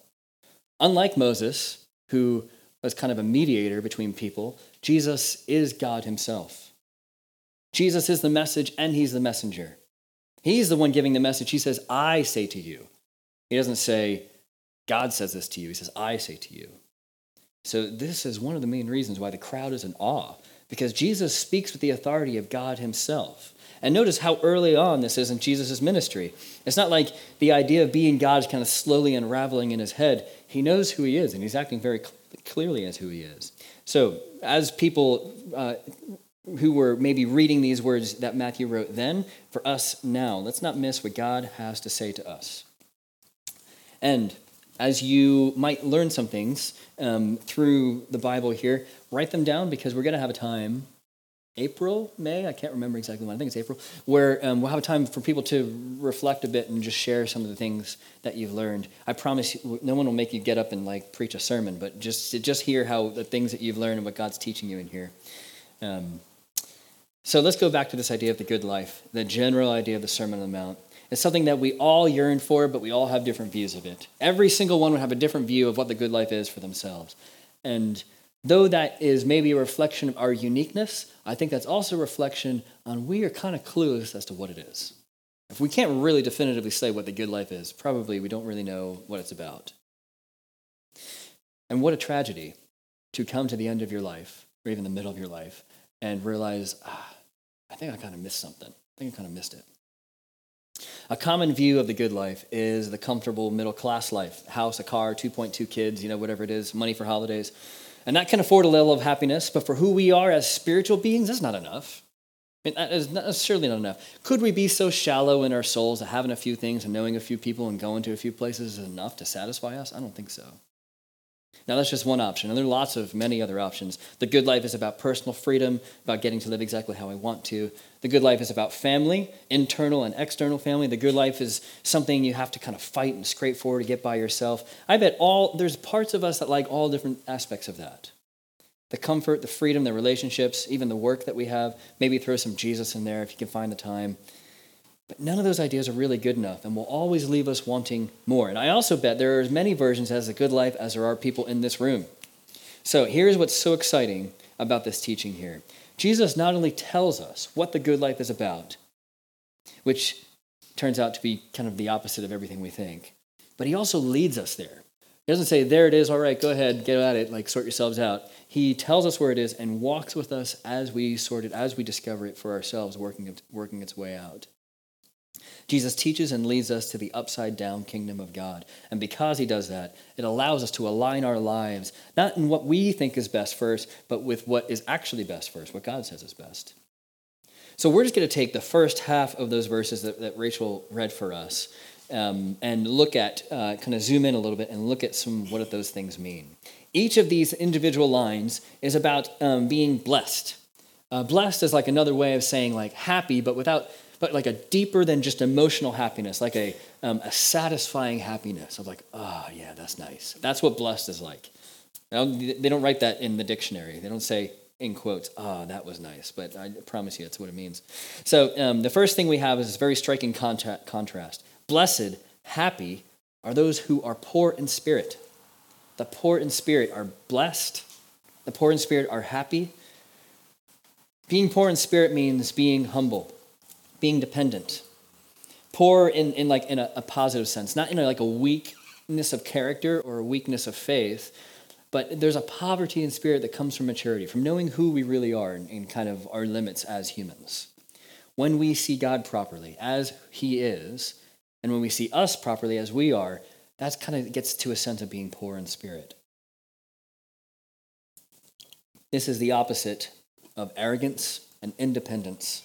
Unlike 0.79 1.17
Moses, 1.17 1.87
who 2.09 2.49
was 2.83 2.93
kind 2.93 3.11
of 3.11 3.19
a 3.19 3.23
mediator 3.23 3.81
between 3.81 4.13
people, 4.13 4.59
Jesus 4.83 5.45
is 5.47 5.73
God 5.73 6.05
himself. 6.05 6.73
Jesus 7.73 8.11
is 8.11 8.21
the 8.21 8.29
message 8.29 8.73
and 8.77 8.95
he's 8.95 9.13
the 9.13 9.21
messenger. 9.21 9.79
He's 10.43 10.69
the 10.69 10.77
one 10.77 10.93
giving 10.93 11.15
the 11.15 11.21
message. 11.21 11.51
He 11.51 11.59
says, 11.59 11.81
I 11.89 12.23
say 12.23 12.47
to 12.49 12.61
you. 12.61 12.89
He 13.49 13.57
doesn't 13.57 13.77
say, 13.77 14.25
God 14.87 15.13
says 15.13 15.33
this 15.33 15.49
to 15.49 15.61
you. 15.61 15.69
He 15.69 15.75
says, 15.75 15.91
I 15.95 16.17
say 16.17 16.37
to 16.37 16.55
you. 16.55 16.69
So, 17.65 17.87
this 17.87 18.27
is 18.27 18.41
one 18.41 18.57
of 18.57 18.61
the 18.61 18.67
main 18.67 18.89
reasons 18.89 19.21
why 19.21 19.31
the 19.31 19.39
crowd 19.39 19.73
is 19.73 19.85
in 19.85 19.95
awe, 19.99 20.35
because 20.69 20.93
Jesus 20.93 21.37
speaks 21.37 21.73
with 21.73 21.81
the 21.81 21.91
authority 21.91 22.37
of 22.37 22.51
God 22.51 22.81
himself. 22.81 23.55
And 23.81 23.95
notice 23.95 24.19
how 24.19 24.39
early 24.43 24.77
on 24.77 25.01
this 25.01 25.19
is 25.19 25.31
in 25.31 25.39
Jesus' 25.41 25.83
ministry. 25.83 26.35
It's 26.65 26.77
not 26.77 26.91
like 26.91 27.09
the 27.41 27.53
idea 27.53 27.83
of 27.83 27.93
being 27.93 28.19
God 28.19 28.39
is 28.39 28.47
kind 28.47 28.63
of 28.63 28.69
slowly 28.69 29.15
unraveling 29.15 29.73
in 29.73 29.81
his 29.81 29.93
head. 29.93 30.27
He 30.47 30.63
knows 30.63 30.93
who 30.93 31.03
he 31.05 31.17
is, 31.17 31.35
and 31.35 31.43
he's 31.43 31.55
acting 31.55 31.81
very 31.81 32.01
clearly 32.45 32.85
as 32.85 32.97
who 32.97 33.09
he 33.09 33.23
is. 33.23 33.53
So, 33.85 34.21
as 34.43 34.71
people 34.71 35.35
uh, 35.55 35.75
who 36.59 36.73
were 36.73 36.97
maybe 36.97 37.25
reading 37.25 37.61
these 37.61 37.81
words 37.81 38.15
that 38.15 38.37
Matthew 38.37 38.67
wrote 38.67 38.95
then, 38.97 39.25
for 39.51 39.67
us 39.67 40.03
now, 40.03 40.37
let's 40.39 40.63
not 40.63 40.77
miss 40.77 41.05
what 41.05 41.15
God 41.15 41.51
has 41.57 41.81
to 41.81 41.91
say 41.91 42.13
to 42.13 42.29
us. 42.29 42.65
And 44.01 44.35
as 44.79 45.03
you 45.03 45.53
might 45.57 45.85
learn 45.85 46.11
some 46.11 46.27
things 46.27 46.75
um, 46.99 47.37
through 47.37 48.07
the 48.11 48.19
Bible 48.19 48.51
here, 48.51 48.87
write 49.11 49.31
them 49.31 49.45
down 49.45 49.71
because 49.71 49.95
we're 49.95 50.03
going 50.03 50.15
to 50.15 50.19
have 50.19 50.31
a 50.31 50.35
time, 50.35 50.87
April, 51.59 52.11
May, 52.17 52.47
I 52.47 52.53
can't 52.53 52.73
remember 52.73 52.97
exactly 52.97 53.27
when, 53.27 53.37
I 53.37 53.39
think 53.39 53.49
it's 53.49 53.57
April, 53.59 53.79
where 54.07 54.45
um, 54.45 54.63
we'll 54.63 54.71
have 54.71 54.79
a 54.79 54.83
time 54.83 55.05
for 55.05 55.21
people 55.21 55.43
to 55.45 55.99
reflect 56.01 56.45
a 56.45 56.49
bit 56.49 56.71
and 56.71 56.83
just 56.83 56.97
share 56.97 57.27
some 57.27 57.43
of 57.43 57.49
the 57.49 57.57
things 57.57 57.99
that 58.23 58.37
you've 58.37 58.55
learned. 58.55 58.89
I 59.07 59.13
promise 59.13 59.55
you, 59.55 59.79
no 59.83 59.95
one 59.95 60.07
will 60.07 60.15
make 60.15 60.33
you 60.33 60.41
get 60.41 60.57
up 60.57 60.73
and 60.73 60.87
like 60.87 61.13
preach 61.13 61.35
a 61.35 61.39
sermon, 61.39 61.79
but 61.79 62.01
just, 62.01 62.33
just 62.43 62.63
hear 62.63 62.85
how 62.85 63.11
the 63.11 63.25
things 63.25 63.53
that 63.53 63.61
you've 63.61 63.77
learned 63.77 63.99
and 63.99 64.05
what 64.05 64.17
God's 64.17 64.39
teaching 64.39 64.71
you 64.71 64.79
in 64.79 64.89
here. 64.89 65.11
Um, 65.83 66.21
so 67.23 67.41
let's 67.41 67.57
go 67.57 67.69
back 67.69 67.91
to 67.91 67.97
this 67.97 68.11
idea 68.11 68.31
of 68.31 68.39
the 68.39 68.45
good 68.45 68.65
life, 68.65 69.03
the 69.13 69.23
general 69.23 69.71
idea 69.71 69.97
of 69.97 70.03
the 70.03 70.09
Sermon 70.09 70.41
on 70.41 70.51
the 70.51 70.59
Mount. 70.59 70.79
It's 71.13 71.21
something 71.21 71.45
that 71.45 71.59
we 71.59 71.75
all 71.75 72.09
yearn 72.09 72.39
for, 72.39 72.67
but 72.69 72.81
we 72.81 72.91
all 72.91 73.09
have 73.09 73.23
different 73.23 73.53
views 73.53 73.75
of 73.75 73.85
it. 73.85 74.07
Every 74.19 74.49
single 74.49 74.81
one 74.81 74.93
would 74.93 75.01
have 75.03 75.13
a 75.13 75.15
different 75.15 75.47
view 75.47 75.69
of 75.69 75.77
what 75.77 75.89
the 75.89 75.95
good 75.95 76.11
life 76.11 76.33
is 76.33 76.49
for 76.49 76.61
themselves. 76.61 77.15
And 77.63 78.03
though 78.43 78.67
that 78.67 78.97
is 79.03 79.27
maybe 79.27 79.51
a 79.51 79.57
reflection 79.57 80.09
of 80.09 80.17
our 80.17 80.33
uniqueness, 80.33 81.13
I 81.27 81.35
think 81.35 81.51
that's 81.51 81.67
also 81.67 81.97
a 81.97 82.01
reflection 82.01 82.63
on 82.87 83.07
we 83.07 83.25
are 83.25 83.29
kind 83.29 83.55
of 83.55 83.63
clueless 83.63 84.15
as 84.15 84.25
to 84.25 84.33
what 84.33 84.49
it 84.49 84.57
is. 84.57 84.95
If 85.51 85.61
we 85.61 85.69
can't 85.69 86.03
really 86.03 86.23
definitively 86.23 86.71
say 86.71 86.91
what 86.91 87.05
the 87.05 87.13
good 87.13 87.29
life 87.29 87.53
is, 87.53 87.75
probably 87.75 88.19
we 88.19 88.31
don't 88.31 88.47
really 88.47 88.63
know 88.63 89.03
what 89.07 89.21
it's 89.21 89.33
about. 89.33 89.75
And 91.69 91.83
what 91.83 91.93
a 91.93 91.99
tragedy 91.99 92.55
to 93.13 93.27
come 93.27 93.49
to 93.49 93.57
the 93.59 93.69
end 93.69 93.83
of 93.83 93.93
your 93.93 94.01
life, 94.01 94.47
or 94.65 94.73
even 94.73 94.83
the 94.83 94.89
middle 94.89 95.11
of 95.11 95.19
your 95.19 95.29
life, 95.29 95.63
and 96.01 96.25
realize, 96.25 96.77
ah, 96.87 97.15
I 97.71 97.75
think 97.75 97.93
I 97.93 97.99
kind 97.99 98.15
of 98.15 98.21
missed 98.21 98.41
something. 98.41 98.71
I 98.71 98.95
think 98.97 99.13
I 99.13 99.17
kind 99.19 99.29
of 99.29 99.35
missed 99.35 99.53
it. 99.53 99.65
A 101.11 101.17
common 101.17 101.55
view 101.55 101.79
of 101.81 101.87
the 101.87 101.95
good 101.95 102.13
life 102.13 102.45
is 102.51 102.91
the 102.91 102.99
comfortable 102.99 103.51
middle 103.51 103.73
class 103.73 104.13
life 104.13 104.47
house, 104.47 104.81
a 104.81 104.85
car, 104.85 105.15
2.2 105.15 105.69
kids, 105.69 106.03
you 106.03 106.09
know, 106.09 106.17
whatever 106.17 106.43
it 106.43 106.51
is, 106.51 106.75
money 106.75 106.95
for 106.95 107.05
holidays. 107.05 107.53
And 108.07 108.17
that 108.17 108.29
can 108.29 108.41
afford 108.41 108.65
a 108.65 108.69
level 108.69 108.93
of 108.93 109.03
happiness, 109.03 109.51
but 109.51 109.67
for 109.67 109.77
who 109.77 109.93
we 109.93 110.11
are 110.11 110.31
as 110.31 110.51
spiritual 110.51 110.97
beings, 110.97 111.29
that's 111.29 111.43
not 111.43 111.55
enough. 111.55 112.03
I 112.65 112.69
mean, 112.69 112.75
that 112.77 112.93
is 112.93 113.11
not, 113.11 113.25
not 113.25 113.79
enough. 113.79 114.19
Could 114.23 114.41
we 114.41 114.53
be 114.53 114.69
so 114.69 114.89
shallow 114.89 115.43
in 115.43 115.53
our 115.53 115.65
souls 115.65 115.99
that 115.99 116.07
having 116.07 116.31
a 116.31 116.37
few 116.37 116.55
things 116.55 116.85
and 116.85 116.93
knowing 116.93 117.17
a 117.17 117.21
few 117.21 117.37
people 117.37 117.69
and 117.69 117.79
going 117.79 118.03
to 118.05 118.13
a 118.13 118.17
few 118.17 118.31
places 118.31 118.79
is 118.79 118.87
enough 118.87 119.17
to 119.17 119.25
satisfy 119.25 119.77
us? 119.77 119.93
I 119.93 120.01
don't 120.01 120.15
think 120.15 120.31
so. 120.31 120.45
Now, 121.69 121.77
that's 121.77 121.91
just 121.91 122.05
one 122.05 122.21
option, 122.21 122.51
and 122.51 122.57
there 122.57 122.65
are 122.65 122.69
lots 122.69 122.97
of 122.97 123.15
many 123.15 123.41
other 123.41 123.61
options. 123.61 123.97
The 124.19 124.27
good 124.27 124.47
life 124.47 124.65
is 124.65 124.75
about 124.75 124.99
personal 124.99 125.33
freedom, 125.33 125.81
about 126.05 126.21
getting 126.21 126.41
to 126.41 126.49
live 126.49 126.61
exactly 126.61 126.97
how 126.97 127.09
I 127.09 127.15
want 127.15 127.45
to. 127.47 127.71
The 128.01 128.09
good 128.09 128.23
life 128.23 128.41
is 128.41 128.51
about 128.51 128.73
family, 128.73 129.31
internal 129.49 130.03
and 130.03 130.13
external 130.19 130.59
family. 130.59 130.89
The 130.89 130.97
good 130.97 131.15
life 131.15 131.41
is 131.41 131.61
something 131.85 132.25
you 132.25 132.35
have 132.35 132.51
to 132.53 132.59
kind 132.59 132.75
of 132.75 132.83
fight 132.83 133.15
and 133.15 133.25
scrape 133.25 133.57
for 133.57 133.79
to 133.79 133.85
get 133.85 134.03
by 134.03 134.17
yourself. 134.17 134.75
I 134.89 134.97
bet 134.97 135.15
all 135.21 135.57
there's 135.57 135.77
parts 135.77 136.15
of 136.15 136.25
us 136.25 136.41
that 136.41 136.49
like 136.49 136.67
all 136.69 136.89
different 136.89 137.21
aspects 137.29 137.69
of 137.69 137.77
that. 137.77 138.11
The 138.91 138.97
comfort, 138.99 139.41
the 139.41 139.49
freedom, 139.49 139.85
the 139.85 139.93
relationships, 139.93 140.67
even 140.69 140.89
the 140.89 140.97
work 140.97 141.27
that 141.27 141.37
we 141.37 141.47
have. 141.47 141.79
Maybe 142.01 142.19
throw 142.19 142.37
some 142.37 142.57
Jesus 142.57 142.95
in 142.97 143.05
there 143.05 143.23
if 143.23 143.31
you 143.31 143.39
can 143.39 143.49
find 143.49 143.71
the 143.71 143.77
time. 143.77 144.17
But 145.13 145.21
none 145.21 145.39
of 145.39 145.45
those 145.45 145.61
ideas 145.61 145.91
are 145.91 145.93
really 145.93 146.17
good 146.17 146.39
enough 146.39 146.65
and 146.65 146.75
will 146.75 146.85
always 146.85 147.29
leave 147.29 147.47
us 147.47 147.67
wanting 147.67 148.09
more. 148.25 148.49
And 148.49 148.59
I 148.59 148.71
also 148.71 148.97
bet 148.97 149.19
there 149.19 149.37
are 149.37 149.43
as 149.43 149.51
many 149.51 149.75
versions 149.75 150.11
as 150.11 150.27
a 150.27 150.33
good 150.33 150.51
life 150.51 150.75
as 150.77 150.95
there 150.95 151.05
are 151.05 151.17
people 151.17 151.45
in 151.45 151.61
this 151.61 151.83
room. 151.83 152.07
So 152.83 153.05
here's 153.05 153.37
what's 153.37 153.55
so 153.55 153.75
exciting 153.75 154.33
about 154.59 154.85
this 154.85 155.03
teaching 155.03 155.35
here 155.35 155.61
Jesus 155.99 156.35
not 156.35 156.55
only 156.55 156.71
tells 156.71 157.21
us 157.21 157.51
what 157.53 157.73
the 157.73 157.79
good 157.79 158.01
life 158.01 158.23
is 158.23 158.31
about, 158.31 158.79
which 159.83 160.25
turns 160.77 160.99
out 160.99 161.13
to 161.13 161.21
be 161.21 161.43
kind 161.53 161.69
of 161.69 161.77
the 161.77 161.91
opposite 161.91 162.25
of 162.25 162.33
everything 162.33 162.63
we 162.63 162.71
think, 162.71 163.13
but 163.59 163.67
he 163.67 163.75
also 163.75 163.99
leads 163.99 164.39
us 164.39 164.55
there. 164.55 164.83
He 165.27 165.33
doesn't 165.33 165.45
say, 165.45 165.63
there 165.63 165.87
it 165.87 165.93
is, 165.93 166.09
all 166.09 166.21
right, 166.21 166.41
go 166.41 166.53
ahead, 166.53 166.87
get 166.87 166.97
at 166.99 167.17
it, 167.17 167.31
like 167.31 167.51
sort 167.51 167.67
yourselves 167.67 167.99
out. 167.99 168.23
He 168.49 168.73
tells 168.73 169.05
us 169.05 169.21
where 169.21 169.31
it 169.31 169.39
is 169.39 169.53
and 169.53 169.83
walks 169.83 170.17
with 170.17 170.33
us 170.33 170.59
as 170.65 170.91
we 170.91 171.19
sort 171.19 171.45
it, 171.45 171.53
as 171.53 171.77
we 171.77 171.85
discover 171.85 172.27
it 172.27 172.39
for 172.39 172.53
ourselves, 172.53 172.97
working, 172.97 173.37
working 173.51 173.83
its 173.83 173.95
way 173.95 174.17
out. 174.17 174.47
Jesus 175.69 175.95
teaches 175.95 176.33
and 176.33 176.47
leads 176.47 176.71
us 176.71 176.91
to 176.91 176.99
the 176.99 177.13
upside 177.15 177.57
down 177.57 177.85
kingdom 177.85 178.21
of 178.21 178.33
God. 178.33 178.65
And 178.91 179.01
because 179.01 179.39
he 179.39 179.47
does 179.47 179.69
that, 179.69 179.97
it 180.17 180.25
allows 180.25 180.63
us 180.63 180.71
to 180.73 180.89
align 180.89 181.25
our 181.25 181.39
lives, 181.39 181.93
not 182.17 182.37
in 182.37 182.49
what 182.49 182.65
we 182.65 182.93
think 182.93 183.17
is 183.17 183.29
best 183.29 183.59
first, 183.59 183.91
but 184.09 184.23
with 184.23 184.47
what 184.47 184.71
is 184.71 184.83
actually 184.87 185.25
best 185.25 185.51
first, 185.51 185.75
what 185.75 185.85
God 185.85 186.07
says 186.07 186.23
is 186.23 186.35
best. 186.35 186.75
So 187.77 187.89
we're 187.89 188.05
just 188.05 188.15
going 188.15 188.29
to 188.29 188.35
take 188.35 188.53
the 188.53 188.61
first 188.61 189.01
half 189.01 189.35
of 189.37 189.51
those 189.51 189.67
verses 189.67 190.03
that, 190.03 190.21
that 190.21 190.37
Rachel 190.37 190.85
read 190.91 191.13
for 191.13 191.33
us 191.33 191.69
um, 192.11 192.57
and 192.61 192.87
look 192.87 193.17
at, 193.17 193.43
uh, 193.51 193.77
kind 193.81 193.95
of 193.95 194.03
zoom 194.03 194.25
in 194.25 194.35
a 194.35 194.39
little 194.39 194.57
bit 194.57 194.71
and 194.71 194.89
look 194.89 195.03
at 195.03 195.15
some 195.15 195.51
what 195.51 195.69
those 195.71 195.91
things 195.91 196.19
mean. 196.19 196.57
Each 196.93 197.17
of 197.17 197.29
these 197.29 197.53
individual 197.55 198.09
lines 198.11 198.61
is 198.83 198.95
about 198.95 199.31
um, 199.41 199.67
being 199.69 199.97
blessed. 199.97 200.57
Uh, 201.11 201.23
blessed 201.23 201.63
is 201.63 201.73
like 201.73 201.89
another 201.89 202.15
way 202.15 202.35
of 202.35 202.45
saying 202.45 202.75
like 202.75 202.93
happy, 202.93 203.41
but 203.41 203.57
without 203.57 203.89
but 204.23 204.33
like 204.33 204.47
a 204.47 204.53
deeper 204.53 205.05
than 205.05 205.21
just 205.21 205.43
emotional 205.43 205.91
happiness, 205.91 206.41
like 206.41 206.55
a, 206.55 206.77
um, 207.03 207.21
a 207.25 207.33
satisfying 207.33 208.21
happiness 208.21 208.79
of 208.79 208.87
like, 208.87 209.03
oh, 209.13 209.49
yeah, 209.53 209.75
that's 209.75 209.99
nice. 209.99 210.35
That's 210.41 210.63
what 210.63 210.79
blessed 210.79 211.09
is 211.09 211.21
like. 211.21 211.51
Now, 212.13 212.25
they 212.27 212.69
don't 212.69 212.83
write 212.83 213.01
that 213.01 213.21
in 213.21 213.37
the 213.37 213.43
dictionary. 213.43 213.99
They 213.99 214.09
don't 214.09 214.21
say, 214.21 214.53
in 214.79 214.95
quotes, 214.95 215.31
ah, 215.37 215.63
oh, 215.63 215.67
that 215.67 215.85
was 215.85 215.99
nice, 215.99 216.31
but 216.31 216.55
I 216.57 216.71
promise 216.87 217.19
you 217.19 217.25
that's 217.25 217.41
what 217.41 217.49
it 217.49 217.55
means. 217.57 217.83
So 218.23 218.57
um, 218.57 218.83
the 218.83 218.91
first 218.91 219.17
thing 219.17 219.27
we 219.27 219.39
have 219.39 219.59
is 219.59 219.67
this 219.67 219.77
very 219.77 219.97
striking 219.97 220.33
contra- 220.33 220.79
contrast. 220.87 221.43
Blessed, 221.67 222.15
happy 222.45 223.03
are 223.43 223.53
those 223.53 223.81
who 223.81 224.01
are 224.03 224.15
poor 224.15 224.53
in 224.53 224.69
spirit. 224.69 225.19
The 225.97 226.05
poor 226.05 226.39
in 226.39 226.51
spirit 226.51 226.93
are 226.95 227.09
blessed. 227.27 227.85
The 228.45 228.53
poor 228.53 228.71
in 228.71 228.79
spirit 228.79 229.09
are 229.11 229.23
happy. 229.23 229.73
Being 231.29 231.49
poor 231.49 231.69
in 231.69 231.75
spirit 231.75 232.13
means 232.13 232.53
being 232.53 232.85
humble 232.85 233.35
being 234.03 234.21
dependent. 234.21 234.83
Poor 235.73 236.09
in, 236.09 236.35
in 236.35 236.49
like 236.49 236.65
in 236.67 236.79
a, 236.79 236.91
a 236.97 237.01
positive 237.01 237.49
sense, 237.49 237.75
not 237.75 237.91
in 237.91 237.99
a, 237.99 238.05
like 238.05 238.21
a 238.21 238.25
weakness 238.25 239.33
of 239.33 239.45
character 239.45 240.01
or 240.01 240.19
a 240.19 240.25
weakness 240.25 240.67
of 240.67 240.75
faith, 240.75 241.35
but 241.93 242.21
there's 242.21 242.37
a 242.37 242.43
poverty 242.43 243.05
in 243.05 243.11
spirit 243.11 243.43
that 243.43 243.53
comes 243.53 243.77
from 243.77 243.87
maturity, 243.87 244.27
from 244.27 244.43
knowing 244.43 244.69
who 244.69 244.91
we 244.91 245.03
really 245.03 245.33
are 245.33 245.53
and, 245.53 245.71
and 245.71 245.89
kind 245.89 246.09
of 246.09 246.29
our 246.33 246.45
limits 246.45 246.85
as 246.85 247.11
humans. 247.11 247.69
When 248.35 248.59
we 248.59 248.75
see 248.75 248.97
God 248.97 249.25
properly 249.25 249.77
as 249.81 250.13
He 250.31 250.61
is, 250.61 251.15
and 251.63 251.71
when 251.71 251.81
we 251.81 251.89
see 251.89 252.11
us 252.13 252.35
properly 252.35 252.79
as 252.79 252.93
we 252.93 253.13
are, 253.13 253.41
that 253.79 254.01
kind 254.01 254.19
of 254.19 254.33
gets 254.33 254.55
to 254.55 254.73
a 254.73 254.77
sense 254.77 255.01
of 255.01 255.11
being 255.11 255.31
poor 255.31 255.57
in 255.57 255.67
spirit. 255.67 256.15
This 259.13 259.29
is 259.29 259.39
the 259.39 259.53
opposite 259.53 260.11
of 260.57 260.73
arrogance 260.77 261.47
and 261.61 261.73
independence. 261.79 262.63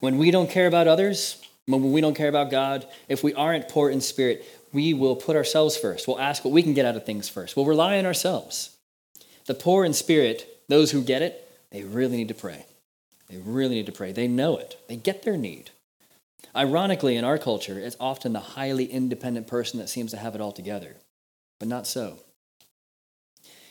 When 0.00 0.18
we 0.18 0.30
don't 0.30 0.50
care 0.50 0.66
about 0.66 0.88
others, 0.88 1.42
when 1.66 1.92
we 1.92 2.00
don't 2.00 2.16
care 2.16 2.28
about 2.28 2.50
God, 2.50 2.86
if 3.08 3.24
we 3.24 3.32
aren't 3.34 3.68
poor 3.68 3.90
in 3.90 4.00
spirit, 4.00 4.44
we 4.72 4.92
will 4.92 5.16
put 5.16 5.36
ourselves 5.36 5.76
first. 5.76 6.06
We'll 6.06 6.20
ask 6.20 6.44
what 6.44 6.52
we 6.52 6.62
can 6.62 6.74
get 6.74 6.84
out 6.84 6.96
of 6.96 7.06
things 7.06 7.28
first. 7.28 7.56
We'll 7.56 7.64
rely 7.64 7.98
on 7.98 8.06
ourselves. 8.06 8.76
The 9.46 9.54
poor 9.54 9.84
in 9.84 9.92
spirit, 9.94 10.62
those 10.68 10.90
who 10.90 11.02
get 11.02 11.22
it, 11.22 11.48
they 11.70 11.84
really 11.84 12.16
need 12.16 12.28
to 12.28 12.34
pray. 12.34 12.66
They 13.28 13.38
really 13.38 13.76
need 13.76 13.86
to 13.86 13.92
pray. 13.92 14.12
They 14.12 14.28
know 14.28 14.58
it, 14.58 14.78
they 14.88 14.96
get 14.96 15.22
their 15.22 15.36
need. 15.36 15.70
Ironically, 16.56 17.16
in 17.16 17.24
our 17.24 17.38
culture, 17.38 17.78
it's 17.78 17.96
often 17.98 18.32
the 18.32 18.40
highly 18.40 18.84
independent 18.84 19.48
person 19.48 19.80
that 19.80 19.88
seems 19.88 20.12
to 20.12 20.16
have 20.18 20.34
it 20.34 20.40
all 20.40 20.52
together, 20.52 20.96
but 21.58 21.68
not 21.68 21.86
so. 21.86 22.18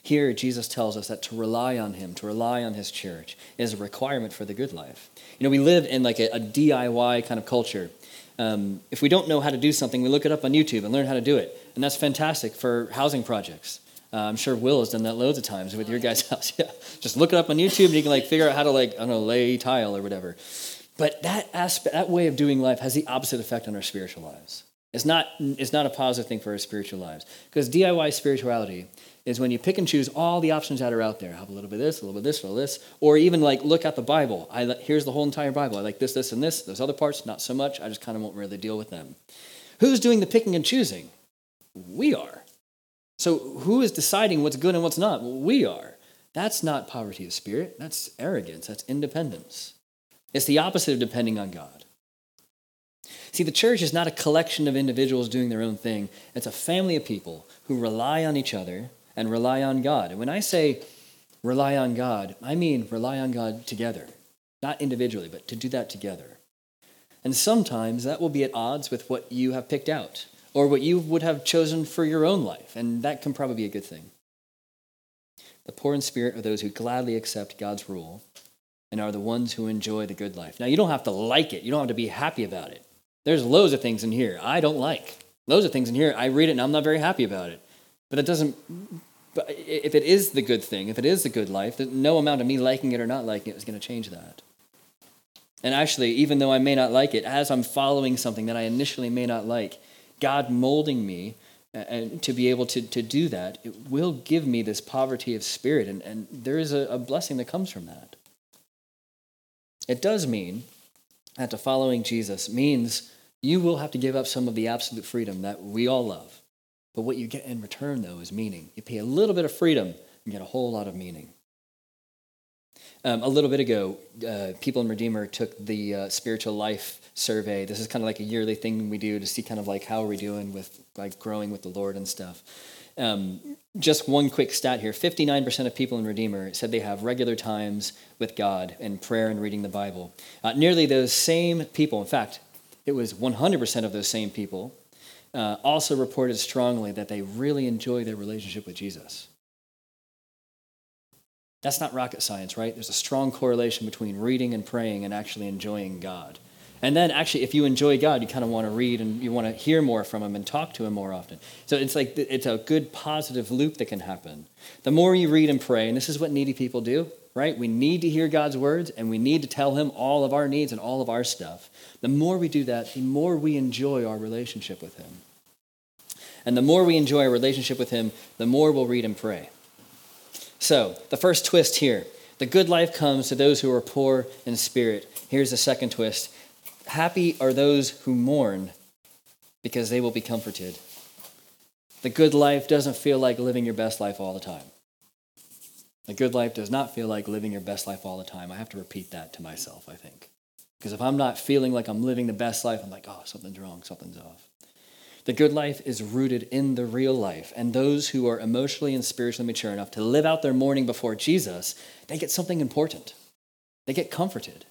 Here, 0.04 0.34
Jesus 0.34 0.68
tells 0.68 0.98
us 0.98 1.08
that 1.08 1.22
to 1.24 1.36
rely 1.36 1.78
on 1.78 1.94
Him, 1.94 2.14
to 2.16 2.28
rely 2.28 2.64
on 2.64 2.74
His 2.74 2.92
church, 2.92 3.38
is 3.58 3.74
a 3.74 3.78
requirement 3.78 4.34
for 4.34 4.44
the 4.44 4.54
good 4.54 4.74
life. 4.74 5.10
You 5.40 5.46
know, 5.46 5.50
we 5.50 5.60
live 5.60 5.86
in 5.86 6.04
like 6.04 6.20
a, 6.20 6.28
a 6.28 6.40
DIY 6.42 7.26
kind 7.26 7.40
of 7.40 7.46
culture. 7.46 7.90
Um, 8.38 8.82
if 8.92 9.02
we 9.02 9.08
don't 9.08 9.30
know 9.30 9.40
how 9.40 9.50
to 9.50 9.58
do 9.58 9.72
something, 9.72 10.02
we 10.02 10.10
look 10.10 10.26
it 10.26 10.32
up 10.34 10.44
on 10.44 10.52
YouTube 10.52 10.84
and 10.84 10.92
learn 10.92 11.06
how 11.06 11.14
to 11.14 11.22
do 11.22 11.38
it. 11.38 11.58
And 11.76 11.84
that's 11.84 11.96
fantastic 11.96 12.54
for 12.54 12.90
housing 12.92 13.24
projects. 13.24 13.80
Uh, 14.12 14.18
I'm 14.18 14.36
sure 14.36 14.58
Will 14.58 14.82
has 14.82 14.90
done 14.90 15.04
that 15.04 15.14
loads 15.14 15.38
of 15.38 15.46
times 15.46 15.74
with 15.74 15.88
your 15.88 16.00
guys' 16.00 16.28
house. 16.30 16.52
Yeah. 16.60 16.70
Just 17.00 17.16
look 17.16 17.32
it 17.32 17.38
up 17.38 17.50
on 17.50 17.56
YouTube 17.56 17.86
and 17.86 17.94
you 17.94 18.02
can 18.02 18.12
like 18.12 18.26
figure 18.26 18.50
out 18.50 18.58
how 18.58 18.64
to 18.64 18.72
like, 18.72 18.96
I 18.96 18.98
don't 18.98 19.08
know, 19.08 19.22
lay 19.22 19.58
tile 19.58 19.96
or 19.96 20.02
whatever. 20.02 20.36
But 20.98 21.24
that 21.24 21.50
aspect, 21.54 21.94
that 21.94 22.10
way 22.10 22.28
of 22.28 22.36
doing 22.36 22.60
life 22.60 22.80
has 22.80 22.94
the 22.94 23.08
opposite 23.08 23.40
effect 23.40 23.70
on 23.70 23.76
our 23.76 23.82
spiritual 23.82 24.24
lives. 24.24 24.64
It's 24.92 25.06
not, 25.06 25.28
it's 25.40 25.74
not 25.74 25.86
a 25.88 25.90
positive 25.90 26.28
thing 26.28 26.42
for 26.42 26.52
our 26.52 26.58
spiritual 26.60 27.00
lives. 27.00 27.26
Because 27.50 27.70
DIY 27.70 28.14
spirituality 28.14 28.88
is 29.26 29.40
when 29.40 29.52
you 29.52 29.60
pick 29.60 29.78
and 29.78 29.88
choose 29.88 30.10
all 30.10 30.42
the 30.42 30.52
options 30.52 30.82
that 30.82 30.92
are 30.92 31.02
out 31.02 31.20
there. 31.20 31.34
Have 31.34 31.50
a 31.50 31.54
little 31.54 31.70
bit 31.70 31.78
of 31.78 31.86
this, 31.86 32.02
a 32.02 32.06
little 32.06 32.14
bit 32.14 32.20
of 32.20 32.24
this, 32.26 32.44
a 32.44 32.48
little 32.48 32.58
this, 32.58 32.80
or 33.00 33.18
even 33.18 33.42
like 33.42 33.64
look 33.64 33.86
at 33.86 33.96
the 33.96 34.02
Bible. 34.02 34.50
I 34.52 34.66
here's 34.82 35.06
the 35.06 35.12
whole 35.12 35.24
entire 35.24 35.52
Bible. 35.52 35.78
I 35.78 35.82
like 35.82 36.00
this, 36.00 36.14
this, 36.14 36.32
and 36.32 36.44
this. 36.44 36.64
Those 36.64 36.82
other 36.82 36.94
parts, 36.94 37.26
not 37.26 37.42
so 37.42 37.54
much. 37.54 37.80
I 37.80 37.88
just 37.88 38.02
kind 38.02 38.16
of 38.16 38.22
won't 38.22 38.36
really 38.36 38.58
deal 38.58 38.78
with 38.78 38.90
them. 38.90 39.16
Who's 39.80 40.00
doing 40.00 40.20
the 40.20 40.28
picking 40.28 40.56
and 40.56 40.66
choosing? 40.66 41.10
We 41.74 42.14
are. 42.14 42.44
So 43.18 43.38
who 43.60 43.82
is 43.82 43.92
deciding 43.92 44.44
what's 44.44 44.58
good 44.58 44.76
and 44.76 44.84
what's 44.84 44.98
not? 44.98 45.24
we 45.24 45.66
are. 45.66 45.96
That's 46.34 46.64
not 46.64 46.88
poverty 46.88 47.26
of 47.26 47.34
spirit. 47.34 47.78
That's 47.80 48.10
arrogance. 48.20 48.68
That's 48.68 48.84
independence. 48.88 49.76
It's 50.34 50.46
the 50.46 50.58
opposite 50.58 50.94
of 50.94 51.00
depending 51.00 51.38
on 51.38 51.52
God. 51.52 51.86
See, 53.32 53.44
the 53.44 53.52
church 53.52 53.82
is 53.82 53.94
not 53.94 54.08
a 54.08 54.12
collection 54.12 54.68
of 54.68 54.76
individuals 54.76 55.30
doing 55.30 55.50
their 55.50 55.62
own 55.62 55.78
thing, 55.78 56.10
it's 56.36 56.48
a 56.48 56.52
family 56.52 56.96
of 56.96 57.06
people 57.06 57.48
who 57.66 57.80
rely 57.80 58.26
on 58.26 58.36
each 58.36 58.54
other 58.54 58.90
and 59.16 59.30
rely 59.30 59.62
on 59.62 59.82
God. 59.82 60.12
And 60.12 60.20
when 60.20 60.30
I 60.30 60.40
say 60.40 60.82
rely 61.44 61.76
on 61.76 61.94
God, 61.94 62.36
I 62.42 62.56
mean 62.56 62.88
rely 62.90 63.20
on 63.20 63.32
God 63.32 63.68
together, 63.68 64.08
not 64.62 64.82
individually, 64.82 65.30
but 65.32 65.48
to 65.48 65.56
do 65.56 65.70
that 65.70 65.90
together. 65.90 66.38
And 67.24 67.36
sometimes 67.36 68.04
that 68.04 68.20
will 68.20 68.30
be 68.30 68.44
at 68.44 68.52
odds 68.54 68.92
with 68.92 69.10
what 69.10 69.32
you 69.32 69.54
have 69.54 69.70
picked 69.70 69.90
out 69.90 70.26
or 70.54 70.68
what 70.68 70.82
you 70.82 71.00
would 71.00 71.24
have 71.24 71.46
chosen 71.46 71.86
for 71.86 72.06
your 72.06 72.26
own 72.26 72.44
life, 72.44 72.76
and 72.76 73.02
that 73.02 73.22
can 73.22 73.34
probably 73.34 73.56
be 73.56 73.66
a 73.66 73.70
good 73.70 73.86
thing. 73.86 74.12
The 75.66 75.72
poor 75.72 75.96
in 75.96 76.02
spirit 76.02 76.36
are 76.36 76.42
those 76.42 76.62
who 76.62 76.70
gladly 76.70 77.16
accept 77.16 77.58
God's 77.58 77.90
rule 77.90 78.22
and 78.92 79.02
are 79.02 79.12
the 79.12 79.20
ones 79.20 79.54
who 79.54 79.68
enjoy 79.68 80.06
the 80.06 80.14
good 80.14 80.36
life. 80.36 80.60
Now, 80.60 80.68
you 80.68 80.78
don't 80.78 80.90
have 80.90 81.04
to 81.04 81.12
like 81.12 81.54
it, 81.54 81.64
you 81.64 81.72
don't 81.72 81.80
have 81.80 81.88
to 81.88 81.94
be 81.94 82.08
happy 82.08 82.44
about 82.44 82.72
it. 82.72 82.86
There's 83.26 83.46
loads 83.46 83.74
of 83.74 83.82
things 83.82 84.04
in 84.04 84.12
here 84.12 84.40
I 84.42 84.60
don't 84.60 84.78
like. 84.78 85.26
Loads 85.48 85.66
of 85.66 85.72
things 85.72 85.90
in 85.90 85.96
here 85.96 86.14
I 86.16 86.26
read 86.26 86.50
it 86.50 86.54
and 86.54 86.62
I'm 86.62 86.72
not 86.72 86.84
very 86.84 87.00
happy 87.00 87.24
about 87.24 87.50
it. 87.50 87.66
But 88.14 88.20
it 88.20 88.28
doesn't. 88.28 88.56
But 89.34 89.48
if 89.50 89.96
it 89.96 90.04
is 90.04 90.34
the 90.34 90.44
good 90.44 90.64
thing, 90.64 90.88
if 90.88 91.00
it 91.00 91.06
is 91.06 91.24
the 91.24 91.30
good 91.30 91.50
life, 91.50 91.80
no 91.80 92.20
amount 92.20 92.42
of 92.42 92.46
me 92.46 92.60
liking 92.60 92.92
it 92.92 93.02
or 93.02 93.08
not 93.08 93.26
liking 93.26 93.52
it 93.52 93.56
is 93.56 93.66
going 93.66 93.80
to 93.80 93.84
change 93.84 94.12
that. 94.12 94.44
And 95.64 95.74
actually, 95.74 96.12
even 96.12 96.38
though 96.38 96.54
I 96.54 96.60
may 96.60 96.76
not 96.76 96.92
like 96.92 97.16
it, 97.16 97.24
as 97.24 97.50
I'm 97.50 97.64
following 97.64 98.16
something 98.18 98.46
that 98.46 98.56
I 98.56 98.62
initially 98.62 99.10
may 99.10 99.26
not 99.26 99.48
like, 99.48 99.82
God 100.20 100.52
molding 100.52 101.08
me 101.08 101.34
and 101.74 102.22
to 102.22 102.34
be 102.34 102.52
able 102.52 102.68
to, 102.68 102.84
to 102.84 103.02
do 103.02 103.30
that, 103.30 103.58
it 103.64 103.90
will 103.90 104.12
give 104.14 104.46
me 104.46 104.62
this 104.62 104.80
poverty 104.80 105.34
of 105.34 105.42
spirit. 105.42 105.88
And, 105.88 106.04
and 106.04 106.28
there 106.32 106.60
is 106.60 106.72
a, 106.72 106.86
a 106.92 107.00
blessing 107.00 107.38
that 107.38 107.48
comes 107.48 107.72
from 107.72 107.88
that. 107.88 108.16
It 109.88 110.04
does 110.04 110.28
mean 110.28 110.66
that 111.36 111.50
to 111.50 111.58
following 111.58 112.04
Jesus 112.04 112.48
means 112.48 113.12
you 113.42 113.60
will 113.60 113.78
have 113.78 113.90
to 113.90 113.98
give 113.98 114.16
up 114.16 114.28
some 114.28 114.48
of 114.48 114.54
the 114.54 114.68
absolute 114.68 115.04
freedom 115.04 115.42
that 115.42 115.64
we 115.64 115.88
all 115.88 116.06
love. 116.06 116.42
But 116.96 117.02
what 117.02 117.18
you 117.18 117.28
get 117.28 117.46
in 117.46 117.62
return, 117.62 118.02
though, 118.02 118.20
is 118.20 118.32
meaning. 118.32 118.70
You 118.76 118.84
pay 118.84 118.98
a 118.98 119.04
little 119.04 119.34
bit 119.34 119.46
of 119.46 119.52
freedom 119.52 119.94
and 120.26 120.32
get 120.32 120.42
a 120.42 120.46
whole 120.46 120.72
lot 120.72 120.88
of 120.88 120.96
meaning. 120.96 121.34
Um, 123.06 123.22
a 123.22 123.28
little 123.28 123.50
bit 123.50 123.60
ago, 123.60 123.98
uh, 124.28 124.54
People 124.62 124.82
in 124.82 124.88
Redeemer 124.88 125.28
took 125.28 125.58
the 125.58 125.96
uh, 125.96 126.10
spiritual 126.10 126.54
life 126.54 127.02
survey. 127.16 127.66
This 127.66 127.80
is 127.80 127.88
kind 127.88 128.02
of 128.02 128.06
like 128.06 128.20
a 128.20 128.24
yearly 128.24 128.56
thing 128.56 128.90
we 128.90 128.98
do 128.98 129.20
to 129.20 129.28
see 129.28 129.42
kind 129.42 129.60
of 129.60 129.68
like 129.68 129.84
how 129.84 130.04
are 130.04 130.08
we 130.08 130.18
doing 130.18 130.54
with 130.54 130.80
like 130.98 131.20
growing 131.20 131.52
with 131.52 131.64
the 131.64 131.70
Lord 131.70 131.98
and 131.98 132.08
stuff. 132.08 132.42
Um, 132.98 133.40
just 133.78 134.08
one 134.08 134.30
quick 134.30 134.52
stat 134.52 134.80
here 134.80 134.92
59% 134.92 135.66
of 135.66 135.76
people 135.76 135.98
in 135.98 136.06
Redeemer 136.06 136.54
said 136.54 136.72
they 136.72 136.80
have 136.80 137.04
regular 137.04 137.36
times 137.36 137.94
with 138.20 138.36
God 138.36 138.76
in 138.80 139.00
prayer 139.00 139.30
and 139.30 139.42
reading 139.42 139.64
the 139.64 139.70
Bible. 139.70 140.14
Uh, 140.44 140.54
nearly 140.54 140.86
those 140.86 141.12
same 141.12 141.66
people, 141.66 142.00
in 142.02 142.08
fact, 142.08 142.40
it 142.86 142.92
was 142.92 143.14
100% 143.14 143.84
of 143.84 143.94
those 143.94 144.08
same 144.08 144.30
people, 144.30 144.76
uh, 145.34 145.58
also 145.64 145.96
reported 145.96 146.38
strongly 146.38 146.92
that 146.92 147.08
they 147.08 147.22
really 147.22 147.68
enjoy 147.68 148.04
their 148.04 148.16
relationship 148.16 148.66
with 148.66 148.76
Jesus. 148.76 149.28
That's 151.62 151.80
not 151.80 151.94
rocket 151.94 152.22
science, 152.22 152.58
right? 152.58 152.74
There's 152.74 152.90
a 152.90 152.94
strong 152.94 153.32
correlation 153.32 153.86
between 153.86 154.18
reading 154.18 154.54
and 154.54 154.66
praying 154.66 155.06
and 155.06 155.14
actually 155.14 155.48
enjoying 155.48 156.00
God. 156.00 156.38
And 156.84 156.98
then, 156.98 157.12
actually, 157.12 157.44
if 157.44 157.54
you 157.54 157.64
enjoy 157.64 157.98
God, 157.98 158.22
you 158.22 158.28
kind 158.28 158.44
of 158.44 158.50
want 158.50 158.68
to 158.68 158.72
read 158.72 159.00
and 159.00 159.24
you 159.24 159.32
want 159.32 159.48
to 159.48 159.54
hear 159.54 159.82
more 159.82 160.04
from 160.04 160.22
Him 160.22 160.36
and 160.36 160.46
talk 160.46 160.74
to 160.74 160.86
Him 160.86 160.92
more 160.92 161.14
often. 161.14 161.40
So 161.66 161.78
it's 161.78 161.96
like 161.96 162.18
it's 162.18 162.46
a 162.46 162.58
good 162.58 162.92
positive 162.92 163.50
loop 163.52 163.78
that 163.78 163.86
can 163.86 164.02
happen. 164.02 164.48
The 164.84 164.92
more 164.92 165.16
you 165.16 165.30
read 165.30 165.50
and 165.50 165.62
pray, 165.62 165.88
and 165.88 165.96
this 165.96 166.10
is 166.10 166.20
what 166.20 166.30
needy 166.30 166.54
people 166.54 166.82
do, 166.82 167.10
right? 167.34 167.58
We 167.58 167.70
need 167.70 168.02
to 168.02 168.10
hear 168.10 168.28
God's 168.28 168.58
words 168.58 168.90
and 168.90 169.10
we 169.10 169.18
need 169.18 169.44
to 169.44 169.48
tell 169.48 169.76
Him 169.76 169.92
all 169.96 170.26
of 170.26 170.34
our 170.34 170.50
needs 170.50 170.74
and 170.74 170.82
all 170.82 171.02
of 171.02 171.10
our 171.10 171.24
stuff. 171.24 171.70
The 172.02 172.10
more 172.10 172.38
we 172.38 172.50
do 172.50 172.66
that, 172.66 172.94
the 172.94 173.02
more 173.02 173.38
we 173.38 173.56
enjoy 173.56 174.06
our 174.06 174.18
relationship 174.18 174.82
with 174.82 174.98
Him. 174.98 175.22
And 176.46 176.58
the 176.58 176.62
more 176.62 176.84
we 176.84 176.98
enjoy 176.98 177.24
our 177.24 177.30
relationship 177.30 177.80
with 177.80 177.92
Him, 177.92 178.12
the 178.38 178.46
more 178.46 178.74
we'll 178.74 178.88
read 178.88 179.06
and 179.06 179.16
pray. 179.16 179.50
So, 180.60 180.98
the 181.10 181.18
first 181.18 181.46
twist 181.46 181.78
here 181.78 182.06
the 182.40 182.46
good 182.46 182.68
life 182.68 182.94
comes 182.94 183.30
to 183.30 183.36
those 183.36 183.62
who 183.62 183.72
are 183.72 183.80
poor 183.80 184.28
in 184.46 184.58
spirit. 184.58 185.08
Here's 185.30 185.52
the 185.52 185.56
second 185.56 185.92
twist 185.92 186.33
Happy 186.88 187.36
are 187.40 187.54
those 187.54 187.92
who 188.02 188.14
mourn 188.14 188.72
because 189.64 189.90
they 189.90 190.02
will 190.02 190.12
be 190.12 190.22
comforted. 190.22 190.78
The 192.02 192.10
good 192.10 192.34
life 192.34 192.68
doesn't 192.68 192.98
feel 192.98 193.18
like 193.18 193.40
living 193.40 193.66
your 193.66 193.74
best 193.74 194.02
life 194.02 194.20
all 194.20 194.34
the 194.34 194.40
time. 194.40 194.66
The 196.06 196.14
good 196.14 196.34
life 196.34 196.54
does 196.54 196.70
not 196.70 196.94
feel 196.94 197.08
like 197.08 197.30
living 197.30 197.54
your 197.54 197.62
best 197.62 197.88
life 197.88 198.06
all 198.06 198.18
the 198.18 198.26
time. 198.26 198.52
I 198.52 198.58
have 198.58 198.70
to 198.70 198.78
repeat 198.78 199.12
that 199.12 199.32
to 199.34 199.42
myself, 199.42 199.88
I 199.88 199.96
think. 199.96 200.30
Because 200.78 200.92
if 200.92 201.02
I'm 201.02 201.16
not 201.16 201.38
feeling 201.38 201.72
like 201.72 201.88
I'm 201.88 202.04
living 202.04 202.28
the 202.28 202.34
best 202.34 202.66
life, 202.66 202.82
I'm 202.84 202.90
like, 202.90 203.06
oh, 203.08 203.22
something's 203.24 203.58
wrong, 203.58 203.84
something's 203.84 204.18
off. 204.18 204.50
The 205.24 205.32
good 205.32 205.54
life 205.54 205.82
is 205.86 206.04
rooted 206.04 206.44
in 206.52 206.76
the 206.76 206.86
real 206.86 207.14
life, 207.14 207.54
and 207.56 207.72
those 207.72 208.10
who 208.10 208.28
are 208.28 208.42
emotionally 208.42 208.94
and 208.94 209.06
spiritually 209.06 209.48
mature 209.48 209.72
enough 209.72 209.92
to 209.92 210.04
live 210.04 210.26
out 210.26 210.42
their 210.42 210.54
mourning 210.54 210.86
before 210.86 211.16
Jesus, 211.16 211.76
they 212.08 212.18
get 212.18 212.32
something 212.32 212.60
important. 212.60 213.14
They 213.86 213.94
get 213.94 214.12
comforted. 214.12 214.66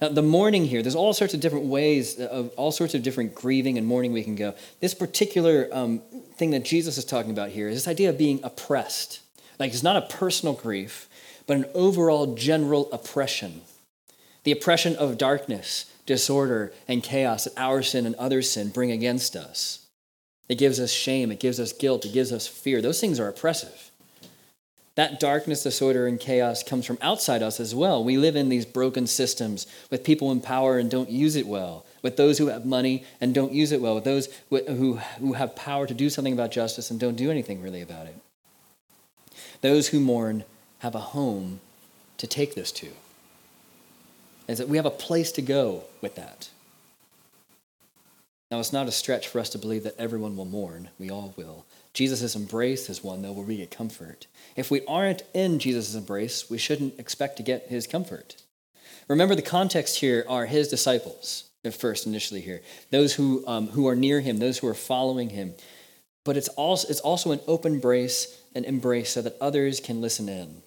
Now, 0.00 0.10
the 0.10 0.22
mourning 0.22 0.64
here, 0.64 0.80
there's 0.80 0.94
all 0.94 1.12
sorts 1.12 1.34
of 1.34 1.40
different 1.40 1.66
ways, 1.66 2.20
of 2.20 2.50
all 2.56 2.70
sorts 2.70 2.94
of 2.94 3.02
different 3.02 3.34
grieving 3.34 3.78
and 3.78 3.86
mourning 3.86 4.12
we 4.12 4.22
can 4.22 4.36
go. 4.36 4.54
This 4.80 4.94
particular 4.94 5.68
um, 5.72 6.00
thing 6.36 6.50
that 6.52 6.64
Jesus 6.64 6.98
is 6.98 7.04
talking 7.04 7.32
about 7.32 7.50
here 7.50 7.68
is 7.68 7.74
this 7.76 7.88
idea 7.88 8.10
of 8.10 8.18
being 8.18 8.40
oppressed. 8.44 9.20
Like 9.58 9.72
it's 9.72 9.82
not 9.82 9.96
a 9.96 10.06
personal 10.16 10.54
grief, 10.54 11.08
but 11.46 11.56
an 11.56 11.66
overall 11.74 12.34
general 12.34 12.88
oppression. 12.92 13.62
The 14.44 14.52
oppression 14.52 14.94
of 14.96 15.18
darkness, 15.18 15.92
disorder, 16.06 16.72
and 16.86 17.02
chaos 17.02 17.44
that 17.44 17.54
our 17.56 17.82
sin 17.82 18.06
and 18.06 18.14
other 18.14 18.40
sin 18.40 18.68
bring 18.68 18.92
against 18.92 19.34
us. 19.34 19.86
It 20.48 20.58
gives 20.58 20.78
us 20.78 20.92
shame, 20.92 21.32
it 21.32 21.40
gives 21.40 21.58
us 21.58 21.72
guilt, 21.72 22.06
it 22.06 22.12
gives 22.12 22.32
us 22.32 22.46
fear. 22.46 22.80
Those 22.80 23.00
things 23.00 23.18
are 23.18 23.28
oppressive 23.28 23.87
that 24.98 25.20
darkness, 25.20 25.62
disorder, 25.62 26.08
and 26.08 26.18
chaos 26.18 26.64
comes 26.64 26.84
from 26.84 26.98
outside 27.00 27.40
us 27.40 27.60
as 27.60 27.72
well. 27.72 28.02
We 28.02 28.16
live 28.16 28.34
in 28.34 28.48
these 28.48 28.66
broken 28.66 29.06
systems 29.06 29.64
with 29.92 30.02
people 30.02 30.32
in 30.32 30.40
power 30.40 30.76
and 30.76 30.90
don't 30.90 31.08
use 31.08 31.36
it 31.36 31.46
well, 31.46 31.86
with 32.02 32.16
those 32.16 32.38
who 32.38 32.48
have 32.48 32.66
money 32.66 33.04
and 33.20 33.32
don't 33.32 33.52
use 33.52 33.70
it 33.70 33.80
well, 33.80 33.94
with 33.94 34.02
those 34.02 34.28
who, 34.50 34.96
who 35.20 35.34
have 35.34 35.54
power 35.54 35.86
to 35.86 35.94
do 35.94 36.10
something 36.10 36.32
about 36.32 36.50
justice 36.50 36.90
and 36.90 36.98
don't 36.98 37.14
do 37.14 37.30
anything 37.30 37.62
really 37.62 37.80
about 37.80 38.08
it. 38.08 38.16
Those 39.60 39.86
who 39.86 40.00
mourn 40.00 40.42
have 40.80 40.96
a 40.96 40.98
home 41.14 41.60
to 42.16 42.26
take 42.26 42.56
this 42.56 42.72
to. 42.72 42.88
Is 44.48 44.58
that 44.58 44.68
we 44.68 44.78
have 44.78 44.86
a 44.86 44.90
place 44.90 45.30
to 45.30 45.42
go 45.42 45.84
with 46.00 46.16
that. 46.16 46.48
Now, 48.50 48.60
it's 48.60 48.72
not 48.72 48.88
a 48.88 48.92
stretch 48.92 49.28
for 49.28 49.40
us 49.40 49.50
to 49.50 49.58
believe 49.58 49.82
that 49.82 49.98
everyone 49.98 50.36
will 50.36 50.46
mourn. 50.46 50.88
We 50.98 51.10
all 51.10 51.34
will. 51.36 51.66
Jesus' 51.92 52.34
embrace 52.34 52.88
is 52.88 53.04
one, 53.04 53.20
though, 53.20 53.32
where 53.32 53.44
we 53.44 53.58
get 53.58 53.70
comfort. 53.70 54.26
If 54.56 54.70
we 54.70 54.84
aren't 54.86 55.22
in 55.34 55.58
Jesus' 55.58 55.94
embrace, 55.94 56.48
we 56.48 56.56
shouldn't 56.56 56.98
expect 56.98 57.36
to 57.36 57.42
get 57.42 57.66
his 57.68 57.86
comfort. 57.86 58.36
Remember, 59.06 59.34
the 59.34 59.42
context 59.42 60.00
here 60.00 60.24
are 60.28 60.46
his 60.46 60.68
disciples, 60.68 61.44
at 61.62 61.74
first, 61.74 62.06
initially 62.06 62.40
here, 62.40 62.62
those 62.90 63.14
who, 63.14 63.46
um, 63.46 63.68
who 63.68 63.86
are 63.86 63.96
near 63.96 64.20
him, 64.20 64.38
those 64.38 64.58
who 64.58 64.66
are 64.66 64.74
following 64.74 65.30
him. 65.30 65.54
But 66.24 66.36
it's 66.38 66.48
also, 66.48 66.88
it's 66.88 67.00
also 67.00 67.32
an 67.32 67.40
open 67.46 67.74
embrace, 67.74 68.40
an 68.54 68.64
embrace 68.64 69.10
so 69.10 69.22
that 69.22 69.36
others 69.40 69.80
can 69.80 70.00
listen 70.00 70.28
in. 70.28 70.62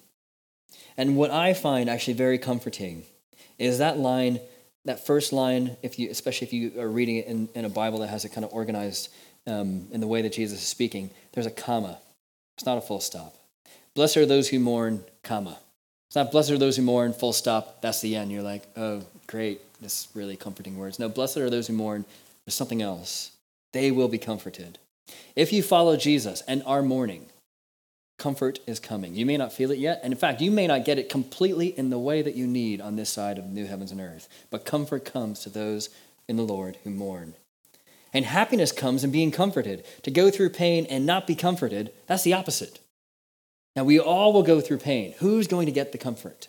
And 0.98 1.16
what 1.16 1.32
I 1.32 1.54
find 1.54 1.90
actually 1.90 2.14
very 2.14 2.38
comforting 2.38 3.06
is 3.58 3.78
that 3.78 3.98
line, 3.98 4.40
that 4.86 5.06
first 5.06 5.32
line, 5.32 5.78
if 5.82 6.00
you, 6.00 6.10
especially 6.10 6.48
if 6.48 6.54
you 6.54 6.82
are 6.82 6.90
reading 6.90 7.18
it 7.18 7.28
in, 7.28 7.50
in 7.54 7.66
a 7.66 7.70
Bible 7.70 8.00
that 8.00 8.08
has 8.08 8.26
it 8.26 8.30
kind 8.30 8.46
of 8.46 8.54
organized 8.54 9.10
um, 9.48 9.88
in 9.92 10.00
the 10.00 10.08
way 10.08 10.22
that 10.22 10.34
Jesus 10.34 10.62
is 10.62 10.68
speaking, 10.68 11.10
there's 11.34 11.46
a 11.46 11.52
comma. 11.52 12.00
It's 12.58 12.66
not 12.66 12.78
a 12.78 12.82
full 12.82 13.00
stop. 13.00 13.36
Blessed 13.94 14.18
are 14.18 14.26
those 14.26 14.50
who 14.50 14.60
mourn, 14.60 15.04
comma. 15.24 15.60
It's 16.08 16.16
not 16.16 16.32
blessed 16.32 16.52
are 16.52 16.58
those 16.58 16.78
who 16.78 16.84
mourn, 16.84 17.14
full 17.14 17.34
stop. 17.34 17.82
That's 17.82 18.02
the 18.02 18.16
end. 18.16 18.32
You're 18.32 18.42
like, 18.42 18.64
oh, 18.76 19.04
great. 19.28 19.62
This 19.82 20.08
really 20.14 20.36
comforting 20.36 20.78
words. 20.78 21.00
No, 21.00 21.10
blessed 21.10 21.38
are 21.38 21.50
those 21.50 21.68
who 21.68 21.74
mourn. 21.74 22.06
There's 22.46 22.56
something 22.56 22.82
else. 22.82 23.32
They 23.74 23.92
will 23.92 24.08
be 24.08 24.18
comforted. 24.18 24.78
If 25.36 25.54
you 25.54 25.64
follow 25.64 25.96
Jesus 25.98 26.42
and 26.48 26.64
are 26.66 26.82
mourning, 26.82 27.28
comfort 28.22 28.60
is 28.68 28.80
coming. 28.80 29.16
You 29.16 29.26
may 29.26 29.36
not 29.36 29.52
feel 29.52 29.72
it 29.72 29.80
yet. 29.80 30.00
And 30.04 30.14
in 30.14 30.20
fact, 30.20 30.42
you 30.42 30.52
may 30.52 30.68
not 30.68 30.86
get 30.86 31.00
it 31.00 31.10
completely 31.10 31.68
in 31.68 31.90
the 31.90 31.98
way 31.98 32.22
that 32.22 32.36
you 32.36 32.46
need 32.46 32.80
on 32.80 32.96
this 32.96 33.10
side 33.10 33.40
of 33.40 33.48
new 33.48 33.66
heavens 33.66 33.92
and 33.92 34.00
earth. 34.00 34.30
But 34.52 34.64
comfort 34.64 35.04
comes 35.06 35.40
to 35.40 35.50
those 35.50 35.90
in 36.28 36.38
the 36.38 36.44
Lord 36.44 36.78
who 36.84 36.92
mourn. 36.92 37.34
And 38.14 38.26
happiness 38.26 38.72
comes 38.72 39.04
in 39.04 39.12
being 39.12 39.32
comforted. 39.32 39.84
To 40.04 40.12
go 40.12 40.30
through 40.30 40.52
pain 40.52 40.86
and 40.86 41.06
not 41.06 41.26
be 41.26 41.36
comforted, 41.36 41.92
that's 42.06 42.24
the 42.24 42.34
opposite. 42.34 42.80
Now, 43.76 43.86
we 43.86 44.00
all 44.00 44.32
will 44.34 44.44
go 44.44 44.62
through 44.62 44.78
pain. 44.78 45.16
Who's 45.18 45.48
going 45.48 45.66
to 45.66 45.72
get 45.72 45.92
the 45.92 45.98
comfort? 45.98 46.48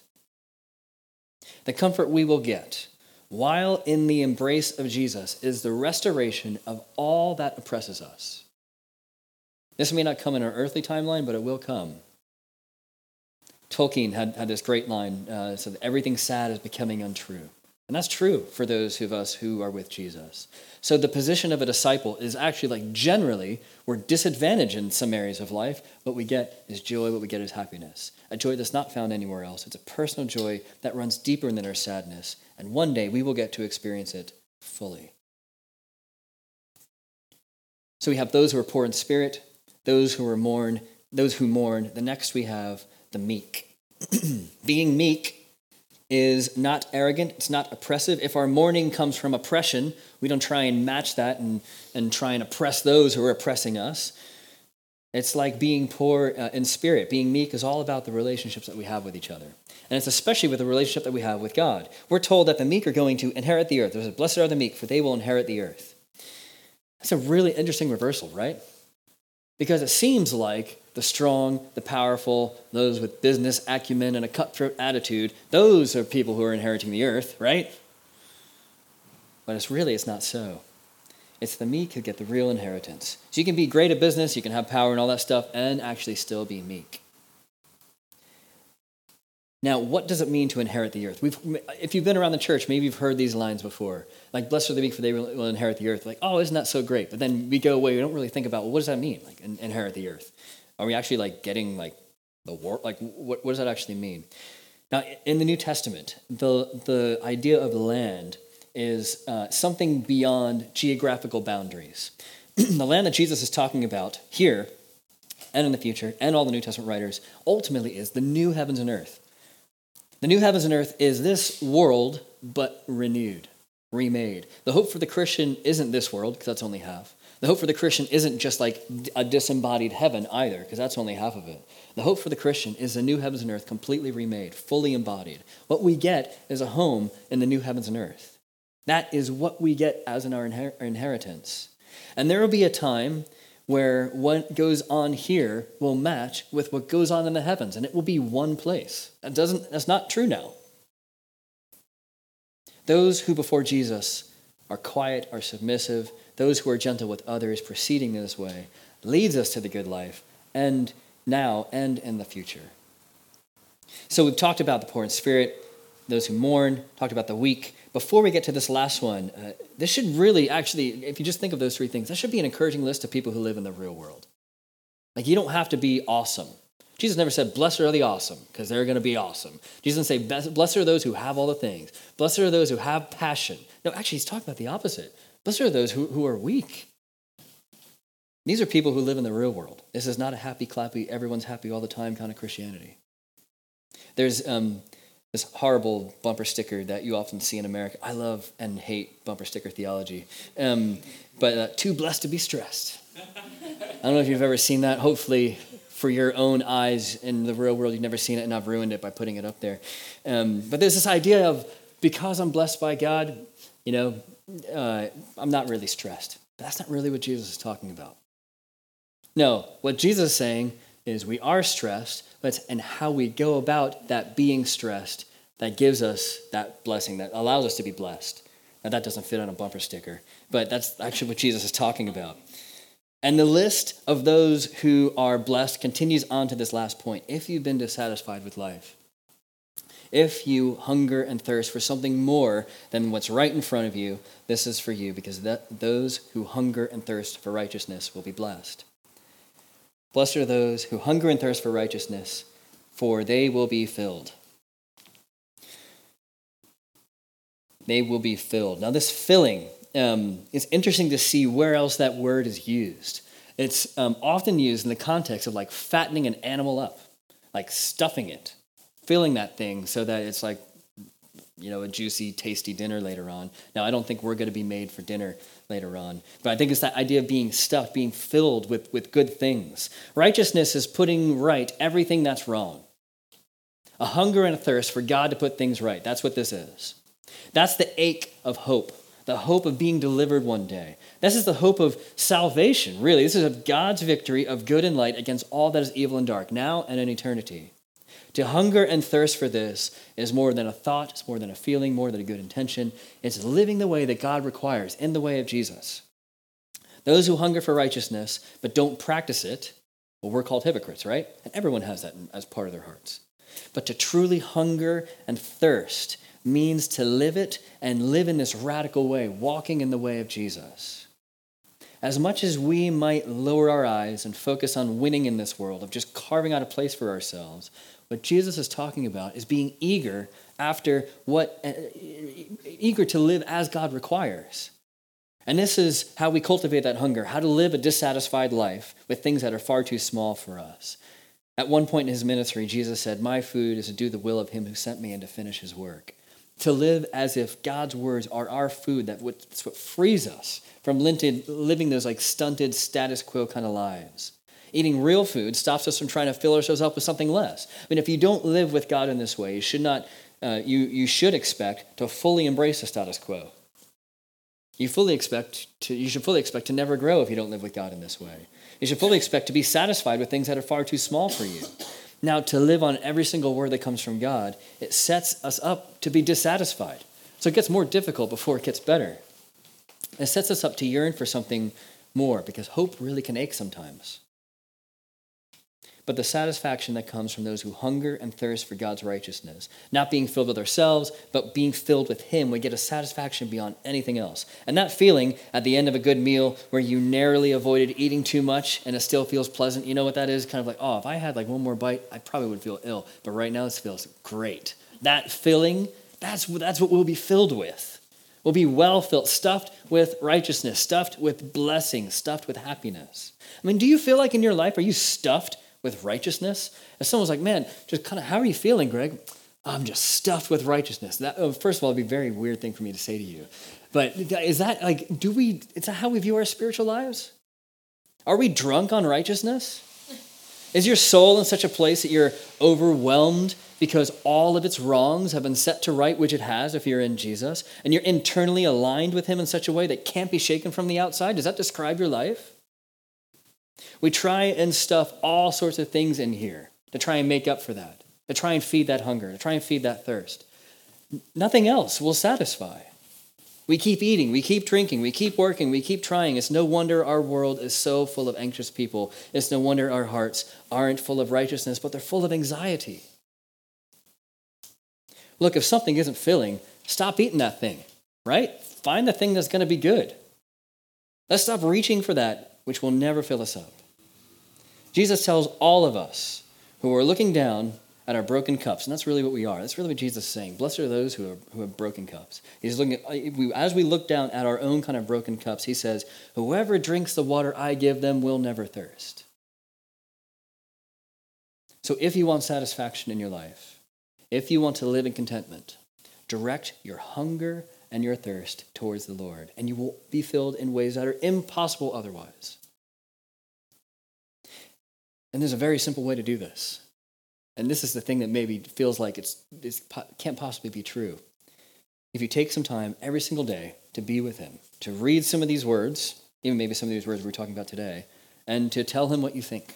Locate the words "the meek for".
64.48-64.86, 94.74-95.02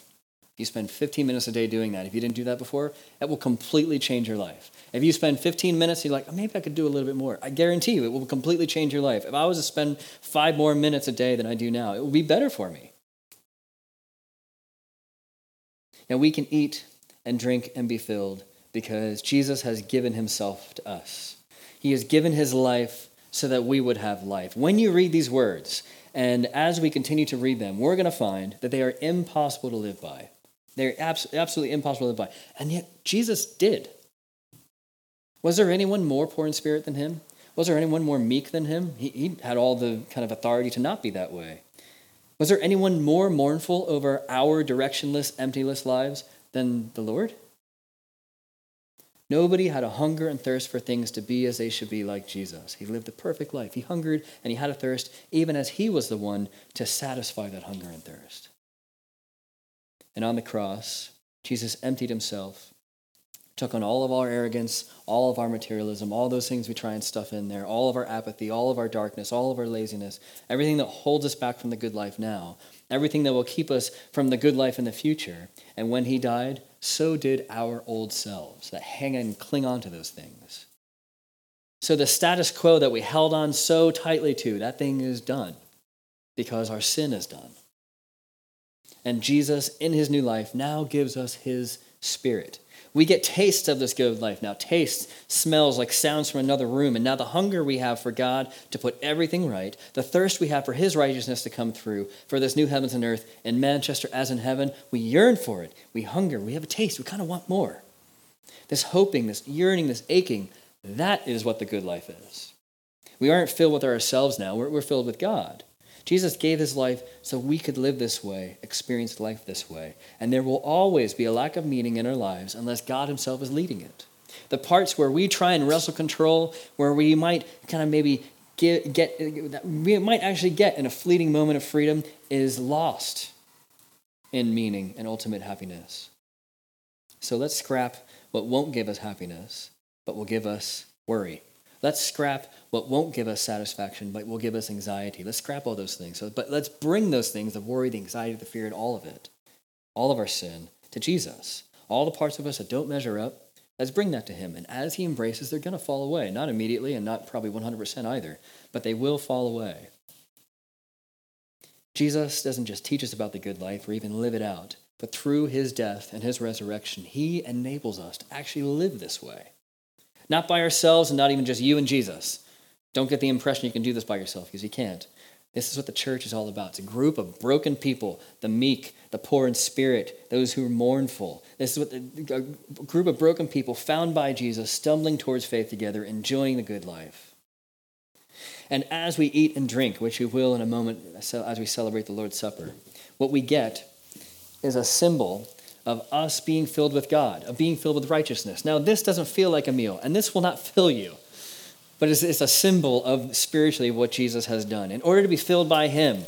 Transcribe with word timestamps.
You 0.57 0.65
spend 0.65 0.89
15 0.89 1.27
minutes 1.27 1.47
a 1.47 1.51
day 1.51 1.67
doing 1.67 1.91
that. 1.91 2.07
If 2.07 2.15
you 2.15 2.19
didn't 2.19 2.35
do 2.35 2.43
that 2.45 2.57
before, 2.57 2.91
that 3.19 3.29
will 3.29 3.37
completely 3.37 3.99
change 3.99 4.27
your 4.27 4.37
life. 4.37 4.71
If 4.91 5.03
you 5.03 5.13
spend 5.13 5.39
15 5.39 5.77
minutes, 5.77 6.03
you're 6.03 6.11
like, 6.11 6.25
oh, 6.27 6.31
maybe 6.31 6.55
I 6.55 6.61
could 6.61 6.73
do 6.73 6.87
a 6.87 6.89
little 6.89 7.05
bit 7.05 7.15
more. 7.15 7.37
I 7.43 7.51
guarantee 7.51 7.91
you, 7.91 8.05
it 8.05 8.11
will 8.11 8.25
completely 8.25 8.65
change 8.65 8.91
your 8.91 9.03
life. 9.03 9.23
If 9.23 9.35
I 9.35 9.45
was 9.45 9.57
to 9.57 9.63
spend 9.63 9.99
five 9.99 10.57
more 10.57 10.73
minutes 10.73 11.07
a 11.07 11.11
day 11.11 11.35
than 11.35 11.45
I 11.45 11.53
do 11.53 11.69
now, 11.69 11.93
it 11.93 11.99
will 11.99 12.09
be 12.09 12.23
better 12.23 12.49
for 12.49 12.71
me. 12.71 12.91
Now, 16.09 16.17
we 16.17 16.31
can 16.31 16.47
eat 16.49 16.85
and 17.23 17.39
drink 17.39 17.69
and 17.75 17.87
be 17.87 17.99
filled 17.99 18.43
because 18.73 19.21
Jesus 19.21 19.61
has 19.61 19.83
given 19.83 20.13
himself 20.13 20.73
to 20.75 20.89
us. 20.89 21.35
He 21.79 21.91
has 21.91 22.03
given 22.03 22.31
his 22.31 22.53
life 22.53 23.09
so 23.29 23.47
that 23.47 23.63
we 23.63 23.79
would 23.79 23.97
have 23.97 24.23
life. 24.23 24.57
When 24.57 24.79
you 24.79 24.91
read 24.91 25.11
these 25.11 25.29
words, 25.29 25.83
and 26.15 26.47
as 26.47 26.81
we 26.81 26.89
continue 26.89 27.25
to 27.25 27.37
read 27.37 27.59
them, 27.59 27.77
we're 27.77 27.95
going 27.95 28.05
to 28.05 28.11
find 28.11 28.55
that 28.61 28.71
they 28.71 28.81
are 28.81 28.95
impossible 29.01 29.69
to 29.69 29.75
live 29.75 30.01
by. 30.01 30.29
They're 30.77 30.99
abs- 31.01 31.33
absolutely 31.33 31.73
impossible 31.73 32.09
to 32.09 32.13
by. 32.13 32.29
And 32.57 32.71
yet, 32.71 33.03
Jesus 33.03 33.45
did. 33.45 33.89
Was 35.41 35.57
there 35.57 35.71
anyone 35.71 36.05
more 36.05 36.27
poor 36.27 36.45
in 36.45 36.53
spirit 36.53 36.85
than 36.85 36.93
him? 36.93 37.21
Was 37.55 37.67
there 37.67 37.77
anyone 37.77 38.03
more 38.03 38.19
meek 38.19 38.51
than 38.51 38.65
him? 38.65 38.93
He, 38.97 39.09
he 39.09 39.35
had 39.41 39.57
all 39.57 39.75
the 39.75 40.01
kind 40.11 40.23
of 40.23 40.31
authority 40.31 40.69
to 40.69 40.79
not 40.79 41.01
be 41.01 41.09
that 41.09 41.33
way. 41.33 41.61
Was 42.37 42.49
there 42.49 42.61
anyone 42.61 43.01
more 43.01 43.31
mournful 43.31 43.85
over 43.89 44.21
our 44.29 44.63
directionless, 44.63 45.35
emptyless 45.37 45.83
lives 45.83 46.23
than 46.51 46.91
the 46.93 47.01
Lord? 47.01 47.33
Nobody 49.29 49.69
had 49.69 49.83
a 49.83 49.89
hunger 49.89 50.27
and 50.27 50.39
thirst 50.39 50.69
for 50.69 50.79
things 50.79 51.09
to 51.11 51.21
be 51.21 51.47
as 51.47 51.57
they 51.57 51.69
should 51.69 51.89
be 51.89 52.03
like 52.03 52.27
Jesus. 52.27 52.75
He 52.75 52.85
lived 52.85 53.09
a 53.09 53.11
perfect 53.11 53.51
life. 53.51 53.73
He 53.73 53.81
hungered 53.81 54.23
and 54.43 54.51
he 54.51 54.57
had 54.57 54.69
a 54.69 54.75
thirst, 54.75 55.11
even 55.31 55.55
as 55.55 55.69
he 55.69 55.89
was 55.89 56.07
the 56.07 56.17
one 56.17 56.49
to 56.75 56.85
satisfy 56.85 57.49
that 57.49 57.63
hunger 57.63 57.87
and 57.87 58.03
thirst. 58.03 58.49
And 60.17 60.25
on 60.25 60.35
the 60.35 60.41
cross, 60.41 61.11
Jesus 61.45 61.77
emptied 61.81 62.09
himself 62.09 62.73
took 63.57 63.73
on 63.73 63.83
all 63.83 64.05
of 64.05 64.11
our 64.11 64.29
arrogance, 64.29 64.85
all 65.07 65.31
of 65.31 65.39
our 65.39 65.49
materialism, 65.49 66.13
all 66.13 66.29
those 66.29 66.47
things 66.47 66.67
we 66.67 66.75
try 66.75 66.93
and 66.93 67.03
stuff 67.03 67.33
in 67.33 67.47
there, 67.47 67.65
all 67.65 67.89
of 67.89 67.95
our 67.95 68.05
apathy, 68.05 68.51
all 68.51 68.69
of 68.69 68.77
our 68.77 68.87
darkness, 68.87 69.31
all 69.31 69.51
of 69.51 69.57
our 69.57 69.65
laziness, 69.65 70.19
everything 70.49 70.77
that 70.77 70.85
holds 70.85 71.25
us 71.25 71.33
back 71.33 71.59
from 71.59 71.71
the 71.71 71.75
good 71.75 71.95
life 71.95 72.19
now, 72.19 72.55
everything 72.89 73.23
that 73.23 73.33
will 73.33 73.43
keep 73.43 73.71
us 73.71 73.89
from 74.13 74.29
the 74.29 74.37
good 74.37 74.55
life 74.55 74.77
in 74.77 74.85
the 74.85 74.91
future. 74.91 75.49
And 75.75 75.89
when 75.89 76.05
he 76.05 76.19
died, 76.19 76.61
so 76.79 77.17
did 77.17 77.47
our 77.49 77.83
old 77.87 78.13
selves 78.13 78.69
that 78.69 78.83
hang 78.83 79.15
and 79.15 79.37
cling 79.37 79.65
on 79.65 79.81
to 79.81 79.89
those 79.89 80.11
things. 80.11 80.67
So 81.81 81.95
the 81.95 82.07
status 82.07 82.51
quo 82.51 82.77
that 82.79 82.91
we 82.91 83.01
held 83.01 83.33
on 83.33 83.53
so 83.53 83.89
tightly 83.89 84.35
to, 84.35 84.59
that 84.59 84.77
thing 84.77 85.01
is 85.01 85.19
done 85.19 85.55
because 86.35 86.69
our 86.69 86.81
sin 86.81 87.11
is 87.11 87.25
done. 87.25 87.49
And 89.07 89.21
Jesus, 89.21 89.75
in 89.77 89.93
his 89.93 90.09
new 90.09 90.21
life, 90.21 90.53
now 90.53 90.83
gives 90.83 91.15
us 91.15 91.35
his 91.35 91.79
spirit 92.01 92.59
we 92.97 93.05
get 93.05 93.21
tastes 93.21 93.67
of 93.67 93.77
this 93.77 93.93
good 93.93 94.21
life 94.21 94.41
now. 94.41 94.53
Taste 94.53 95.07
smells 95.31 95.77
like 95.77 95.93
sounds 95.93 96.31
from 96.31 96.39
another 96.39 96.65
room. 96.65 96.95
And 96.95 97.05
now 97.05 97.15
the 97.15 97.25
hunger 97.25 97.63
we 97.63 97.77
have 97.77 97.99
for 97.99 98.11
God 98.11 98.51
to 98.71 98.79
put 98.79 98.97
everything 99.03 99.47
right, 99.47 99.77
the 99.93 100.01
thirst 100.01 100.39
we 100.39 100.47
have 100.47 100.65
for 100.65 100.73
His 100.73 100.95
righteousness 100.95 101.43
to 101.43 101.51
come 101.51 101.71
through, 101.71 102.07
for 102.27 102.39
this 102.39 102.55
new 102.55 102.65
heavens 102.65 102.95
and 102.95 103.03
earth 103.03 103.29
in 103.43 103.59
Manchester 103.59 104.09
as 104.11 104.31
in 104.31 104.39
heaven, 104.39 104.71
we 104.89 104.97
yearn 104.97 105.35
for 105.35 105.61
it. 105.61 105.75
We 105.93 106.01
hunger. 106.01 106.39
We 106.39 106.53
have 106.53 106.63
a 106.63 106.65
taste. 106.65 106.97
We 106.97 107.05
kind 107.05 107.21
of 107.21 107.27
want 107.27 107.47
more. 107.47 107.83
This 108.69 108.81
hoping, 108.81 109.27
this 109.27 109.47
yearning, 109.47 109.85
this 109.85 110.01
aching, 110.09 110.49
that 110.83 111.27
is 111.27 111.45
what 111.45 111.59
the 111.59 111.65
good 111.65 111.83
life 111.83 112.09
is. 112.09 112.53
We 113.19 113.29
aren't 113.29 113.51
filled 113.51 113.73
with 113.73 113.83
ourselves 113.83 114.39
now, 114.39 114.55
we're, 114.55 114.69
we're 114.69 114.81
filled 114.81 115.05
with 115.05 115.19
God. 115.19 115.63
Jesus 116.07 116.37
gave 116.37 116.57
his 116.57 116.77
life 116.77 117.03
so 117.21 117.37
we 117.37 117.59
could 117.59 117.77
live 117.77 117.99
this 117.99 118.23
way, 118.23 118.57
experience 118.63 119.19
life 119.19 119.45
this 119.45 119.69
way. 119.69 119.95
And 120.21 120.31
there 120.31 120.41
will 120.41 120.61
always 120.63 121.13
be 121.13 121.25
a 121.25 121.33
lack 121.33 121.57
of 121.57 121.65
meaning 121.65 121.97
in 121.97 122.07
our 122.07 122.15
lives 122.15 122.55
unless 122.55 122.79
God 122.79 123.09
himself 123.09 123.41
is 123.41 123.51
leading 123.51 123.81
it. 123.81 124.05
The 124.47 124.57
parts 124.57 124.97
where 124.97 125.11
we 125.11 125.27
try 125.27 125.51
and 125.51 125.67
wrestle 125.67 125.93
control, 125.93 126.55
where 126.77 126.93
we 126.93 127.13
might 127.13 127.45
kind 127.67 127.83
of 127.83 127.89
maybe 127.89 128.23
get, 128.55 128.93
get 128.93 129.19
we 129.65 129.99
might 129.99 130.21
actually 130.21 130.51
get 130.51 130.77
in 130.77 130.85
a 130.85 130.89
fleeting 130.89 131.33
moment 131.33 131.57
of 131.57 131.63
freedom, 131.65 132.05
is 132.29 132.57
lost 132.57 133.33
in 134.31 134.55
meaning 134.55 134.93
and 134.97 135.09
ultimate 135.09 135.41
happiness. 135.41 136.09
So 137.19 137.35
let's 137.35 137.57
scrap 137.57 137.97
what 138.31 138.45
won't 138.45 138.71
give 138.71 138.87
us 138.87 138.99
happiness, 138.99 139.71
but 140.05 140.15
will 140.15 140.23
give 140.23 140.45
us 140.45 140.85
worry. 141.05 141.41
Let's 141.81 142.01
scrap 142.01 142.51
what 142.69 142.89
won't 142.89 143.13
give 143.13 143.27
us 143.27 143.41
satisfaction, 143.41 144.11
but 144.11 144.27
will 144.27 144.37
give 144.37 144.55
us 144.55 144.69
anxiety. 144.69 145.23
Let's 145.23 145.37
scrap 145.37 145.67
all 145.67 145.75
those 145.75 145.95
things. 145.95 146.17
So, 146.17 146.29
but 146.29 146.49
let's 146.49 146.69
bring 146.69 147.11
those 147.11 147.29
things 147.29 147.53
the 147.53 147.61
worry, 147.61 147.89
the 147.89 147.99
anxiety, 147.99 148.35
the 148.35 148.45
fear, 148.45 148.65
and 148.65 148.73
all 148.73 148.95
of 148.95 149.05
it, 149.05 149.29
all 149.93 150.11
of 150.11 150.17
our 150.17 150.27
sin, 150.27 150.69
to 150.91 150.99
Jesus. 150.99 151.63
All 151.89 152.05
the 152.05 152.11
parts 152.11 152.39
of 152.39 152.45
us 152.45 152.57
that 152.57 152.69
don't 152.69 152.89
measure 152.89 153.17
up, 153.17 153.51
let's 153.79 153.91
bring 153.91 154.11
that 154.11 154.27
to 154.27 154.33
Him. 154.33 154.55
And 154.55 154.69
as 154.69 154.95
He 154.95 155.05
embraces, 155.05 155.49
they're 155.49 155.59
going 155.59 155.71
to 155.73 155.79
fall 155.79 156.03
away. 156.03 156.31
Not 156.31 156.49
immediately 156.49 156.93
and 156.93 157.05
not 157.05 157.27
probably 157.27 157.49
100% 157.49 158.05
either, 158.05 158.39
but 158.71 158.83
they 158.83 158.93
will 158.93 159.17
fall 159.17 159.47
away. 159.47 159.89
Jesus 161.93 162.43
doesn't 162.43 162.65
just 162.65 162.85
teach 162.85 163.03
us 163.03 163.13
about 163.13 163.33
the 163.33 163.39
good 163.39 163.59
life 163.59 163.87
or 163.87 163.93
even 163.93 164.21
live 164.21 164.35
it 164.35 164.41
out, 164.41 164.75
But 164.99 165.11
through 165.11 165.47
his 165.47 165.73
death 165.73 166.11
and 166.11 166.23
his 166.23 166.41
resurrection, 166.41 167.03
he 167.03 167.43
enables 167.45 167.99
us 167.99 168.17
to 168.17 168.25
actually 168.31 168.63
live 168.63 168.99
this 168.99 169.21
way. 169.21 169.51
Not 170.29 170.47
by 170.47 170.61
ourselves 170.61 171.09
and 171.09 171.17
not 171.17 171.31
even 171.31 171.45
just 171.45 171.61
you 171.61 171.77
and 171.77 171.87
Jesus. 171.87 172.43
Don't 172.93 173.09
get 173.09 173.19
the 173.19 173.29
impression 173.29 173.65
you 173.65 173.71
can 173.71 173.83
do 173.83 173.93
this 173.93 174.03
by 174.03 174.17
yourself 174.17 174.47
because 174.47 174.63
you 174.63 174.69
can't. 174.69 175.07
This 175.53 175.71
is 175.71 175.77
what 175.77 175.85
the 175.85 175.91
church 175.91 176.25
is 176.25 176.33
all 176.33 176.49
about. 176.49 176.69
It's 176.69 176.79
a 176.79 176.83
group 176.83 177.17
of 177.17 177.39
broken 177.39 177.75
people, 177.75 178.19
the 178.41 178.47
meek, 178.47 178.95
the 179.09 179.17
poor 179.17 179.47
in 179.47 179.53
spirit, 179.53 180.29
those 180.29 180.53
who 180.53 180.65
are 180.65 180.69
mournful. 180.69 181.43
This 181.57 181.75
is 181.75 181.79
what 181.79 181.89
the, 181.89 182.45
a 182.79 182.83
group 182.83 183.07
of 183.07 183.17
broken 183.17 183.47
people 183.47 183.73
found 183.73 184.13
by 184.13 184.33
Jesus, 184.33 184.69
stumbling 184.69 185.17
towards 185.17 185.45
faith 185.45 185.69
together, 185.69 186.03
enjoying 186.03 186.57
the 186.57 186.63
good 186.63 186.85
life. 186.85 187.33
And 188.69 188.83
as 188.91 189.17
we 189.17 189.27
eat 189.27 189.55
and 189.55 189.67
drink, 189.67 189.97
which 189.97 190.19
we 190.19 190.25
will 190.25 190.53
in 190.53 190.61
a 190.61 190.65
moment 190.65 190.99
as 191.15 191.57
we 191.57 191.65
celebrate 191.65 192.05
the 192.05 192.11
Lord's 192.11 192.37
Supper, 192.37 192.73
what 193.17 193.31
we 193.31 193.41
get 193.41 193.91
is 194.61 194.75
a 194.75 194.83
symbol 194.83 195.47
of 195.87 196.05
us 196.11 196.41
being 196.41 196.65
filled 196.65 196.91
with 196.91 197.09
God, 197.09 197.45
of 197.45 197.57
being 197.57 197.77
filled 197.77 197.95
with 197.95 198.09
righteousness. 198.09 198.65
Now, 198.65 198.77
this 198.77 199.01
doesn't 199.01 199.29
feel 199.29 199.49
like 199.49 199.69
a 199.69 199.71
meal, 199.71 200.01
and 200.03 200.13
this 200.13 200.33
will 200.33 200.41
not 200.41 200.59
fill 200.59 200.91
you, 200.91 201.15
but 201.97 202.09
it's, 202.09 202.23
it's 202.23 202.41
a 202.41 202.47
symbol 202.47 203.03
of 203.05 203.37
spiritually 203.37 203.89
what 203.89 204.11
Jesus 204.11 204.47
has 204.47 204.65
done. 204.65 204.91
In 204.91 205.01
order 205.01 205.21
to 205.21 205.29
be 205.29 205.37
filled 205.37 205.69
by 205.69 205.87
Him, 205.87 206.25